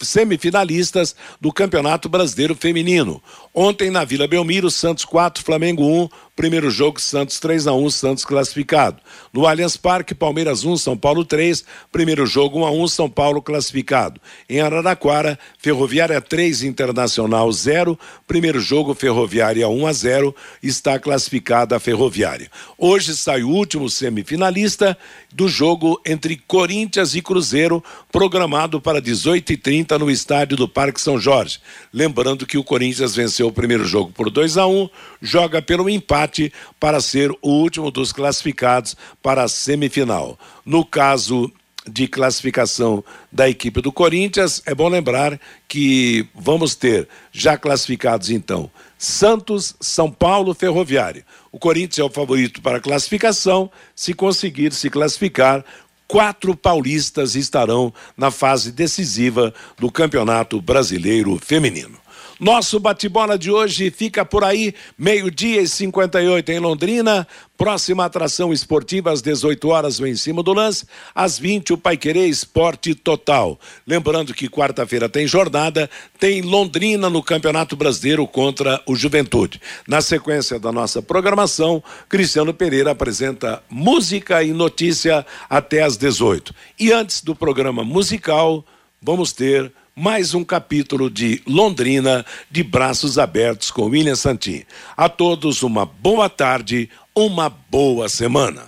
semifinalistas 0.00 1.14
do 1.40 1.52
Campeonato 1.52 2.08
Brasileiro 2.08 2.56
Feminino. 2.56 3.22
Ontem 3.54 3.92
na 3.92 4.04
Vila 4.04 4.26
Belmiro, 4.26 4.72
Santos 4.72 5.04
4, 5.04 5.44
Flamengo 5.44 5.84
1, 5.84 6.08
Primeiro 6.42 6.72
jogo, 6.72 7.00
Santos 7.00 7.38
3 7.38 7.68
a 7.68 7.72
1 7.72 7.90
Santos 7.90 8.24
classificado. 8.24 9.00
No 9.32 9.46
Allianz 9.46 9.76
Parque, 9.76 10.12
Palmeiras 10.12 10.64
1, 10.64 10.76
São 10.76 10.96
Paulo 10.96 11.24
3. 11.24 11.64
Primeiro 11.92 12.26
jogo 12.26 12.58
1 12.58 12.64
a 12.64 12.70
1 12.72 12.88
São 12.88 13.08
Paulo 13.08 13.40
classificado. 13.40 14.20
Em 14.48 14.60
Araraquara, 14.60 15.38
Ferroviária 15.56 16.20
3, 16.20 16.64
Internacional 16.64 17.52
0. 17.52 17.96
Primeiro 18.26 18.58
jogo, 18.58 18.92
Ferroviária 18.92 19.68
1 19.68 19.86
a 19.86 19.92
0. 19.92 20.34
Está 20.60 20.98
classificada 20.98 21.76
a 21.76 21.78
Ferroviária. 21.78 22.50
Hoje 22.76 23.16
sai 23.16 23.44
o 23.44 23.48
último 23.48 23.88
semifinalista 23.88 24.98
do 25.32 25.48
jogo 25.48 26.00
entre 26.04 26.36
Corinthians 26.36 27.14
e 27.14 27.22
Cruzeiro, 27.22 27.84
programado 28.10 28.80
para 28.80 29.00
18h30 29.00 29.96
no 29.96 30.10
estádio 30.10 30.56
do 30.56 30.68
Parque 30.68 31.00
São 31.00 31.20
Jorge. 31.20 31.60
Lembrando 31.92 32.44
que 32.44 32.58
o 32.58 32.64
Corinthians 32.64 33.14
venceu 33.14 33.46
o 33.46 33.52
primeiro 33.52 33.84
jogo 33.84 34.10
por 34.10 34.28
2 34.28 34.58
a 34.58 34.66
1 34.66 34.90
joga 35.22 35.62
pelo 35.62 35.88
empate 35.88 36.31
empate 36.32 36.52
para 36.80 37.00
ser 37.00 37.30
o 37.42 37.50
último 37.50 37.90
dos 37.90 38.12
classificados 38.12 38.96
para 39.22 39.44
a 39.44 39.48
semifinal. 39.48 40.38
No 40.64 40.84
caso 40.84 41.52
de 41.86 42.06
classificação 42.06 43.04
da 43.30 43.48
equipe 43.48 43.80
do 43.82 43.90
Corinthians, 43.92 44.62
é 44.64 44.74
bom 44.74 44.88
lembrar 44.88 45.38
que 45.66 46.26
vamos 46.34 46.76
ter 46.76 47.08
já 47.32 47.58
classificados 47.58 48.30
então 48.30 48.70
Santos, 48.96 49.74
São 49.80 50.10
Paulo, 50.10 50.54
Ferroviário. 50.54 51.24
O 51.50 51.58
Corinthians 51.58 51.98
é 51.98 52.04
o 52.04 52.08
favorito 52.08 52.62
para 52.62 52.78
a 52.78 52.80
classificação. 52.80 53.68
Se 53.96 54.14
conseguir 54.14 54.72
se 54.72 54.88
classificar, 54.88 55.64
quatro 56.06 56.56
paulistas 56.56 57.34
estarão 57.34 57.92
na 58.16 58.30
fase 58.30 58.70
decisiva 58.70 59.52
do 59.76 59.90
Campeonato 59.90 60.62
Brasileiro 60.62 61.36
Feminino. 61.44 62.01
Nosso 62.42 62.80
bate-bola 62.80 63.38
de 63.38 63.52
hoje 63.52 63.88
fica 63.88 64.24
por 64.24 64.42
aí, 64.42 64.74
meio-dia 64.98 65.62
e 65.62 65.68
58 65.68 66.50
em 66.50 66.58
Londrina. 66.58 67.24
Próxima 67.56 68.04
atração 68.04 68.52
esportiva 68.52 69.12
às 69.12 69.22
18 69.22 69.68
horas 69.68 70.00
o 70.00 70.06
Em 70.08 70.16
Cima 70.16 70.42
do 70.42 70.52
Lance, 70.52 70.84
às 71.14 71.38
20 71.38 71.74
o 71.74 71.78
Paiquerê 71.78 72.26
Esporte 72.26 72.96
Total. 72.96 73.56
Lembrando 73.86 74.34
que 74.34 74.48
quarta-feira 74.48 75.08
tem 75.08 75.24
jornada, 75.24 75.88
tem 76.18 76.42
Londrina 76.42 77.08
no 77.08 77.22
Campeonato 77.22 77.76
Brasileiro 77.76 78.26
contra 78.26 78.82
o 78.88 78.96
Juventude. 78.96 79.60
Na 79.86 80.00
sequência 80.00 80.58
da 80.58 80.72
nossa 80.72 81.00
programação, 81.00 81.80
Cristiano 82.08 82.52
Pereira 82.52 82.90
apresenta 82.90 83.62
música 83.70 84.42
e 84.42 84.52
notícia 84.52 85.24
até 85.48 85.84
às 85.84 85.96
18. 85.96 86.52
E 86.76 86.90
antes 86.90 87.22
do 87.22 87.36
programa 87.36 87.84
musical, 87.84 88.64
vamos 89.00 89.30
ter 89.30 89.72
mais 89.94 90.34
um 90.34 90.42
capítulo 90.42 91.10
de 91.10 91.42
Londrina 91.46 92.24
de 92.50 92.62
braços 92.62 93.18
abertos 93.18 93.70
com 93.70 93.84
William 93.84 94.16
Santin. 94.16 94.62
A 94.96 95.08
todos 95.08 95.62
uma 95.62 95.84
boa 95.84 96.28
tarde, 96.28 96.88
uma 97.14 97.48
boa 97.48 98.08
semana. 98.08 98.64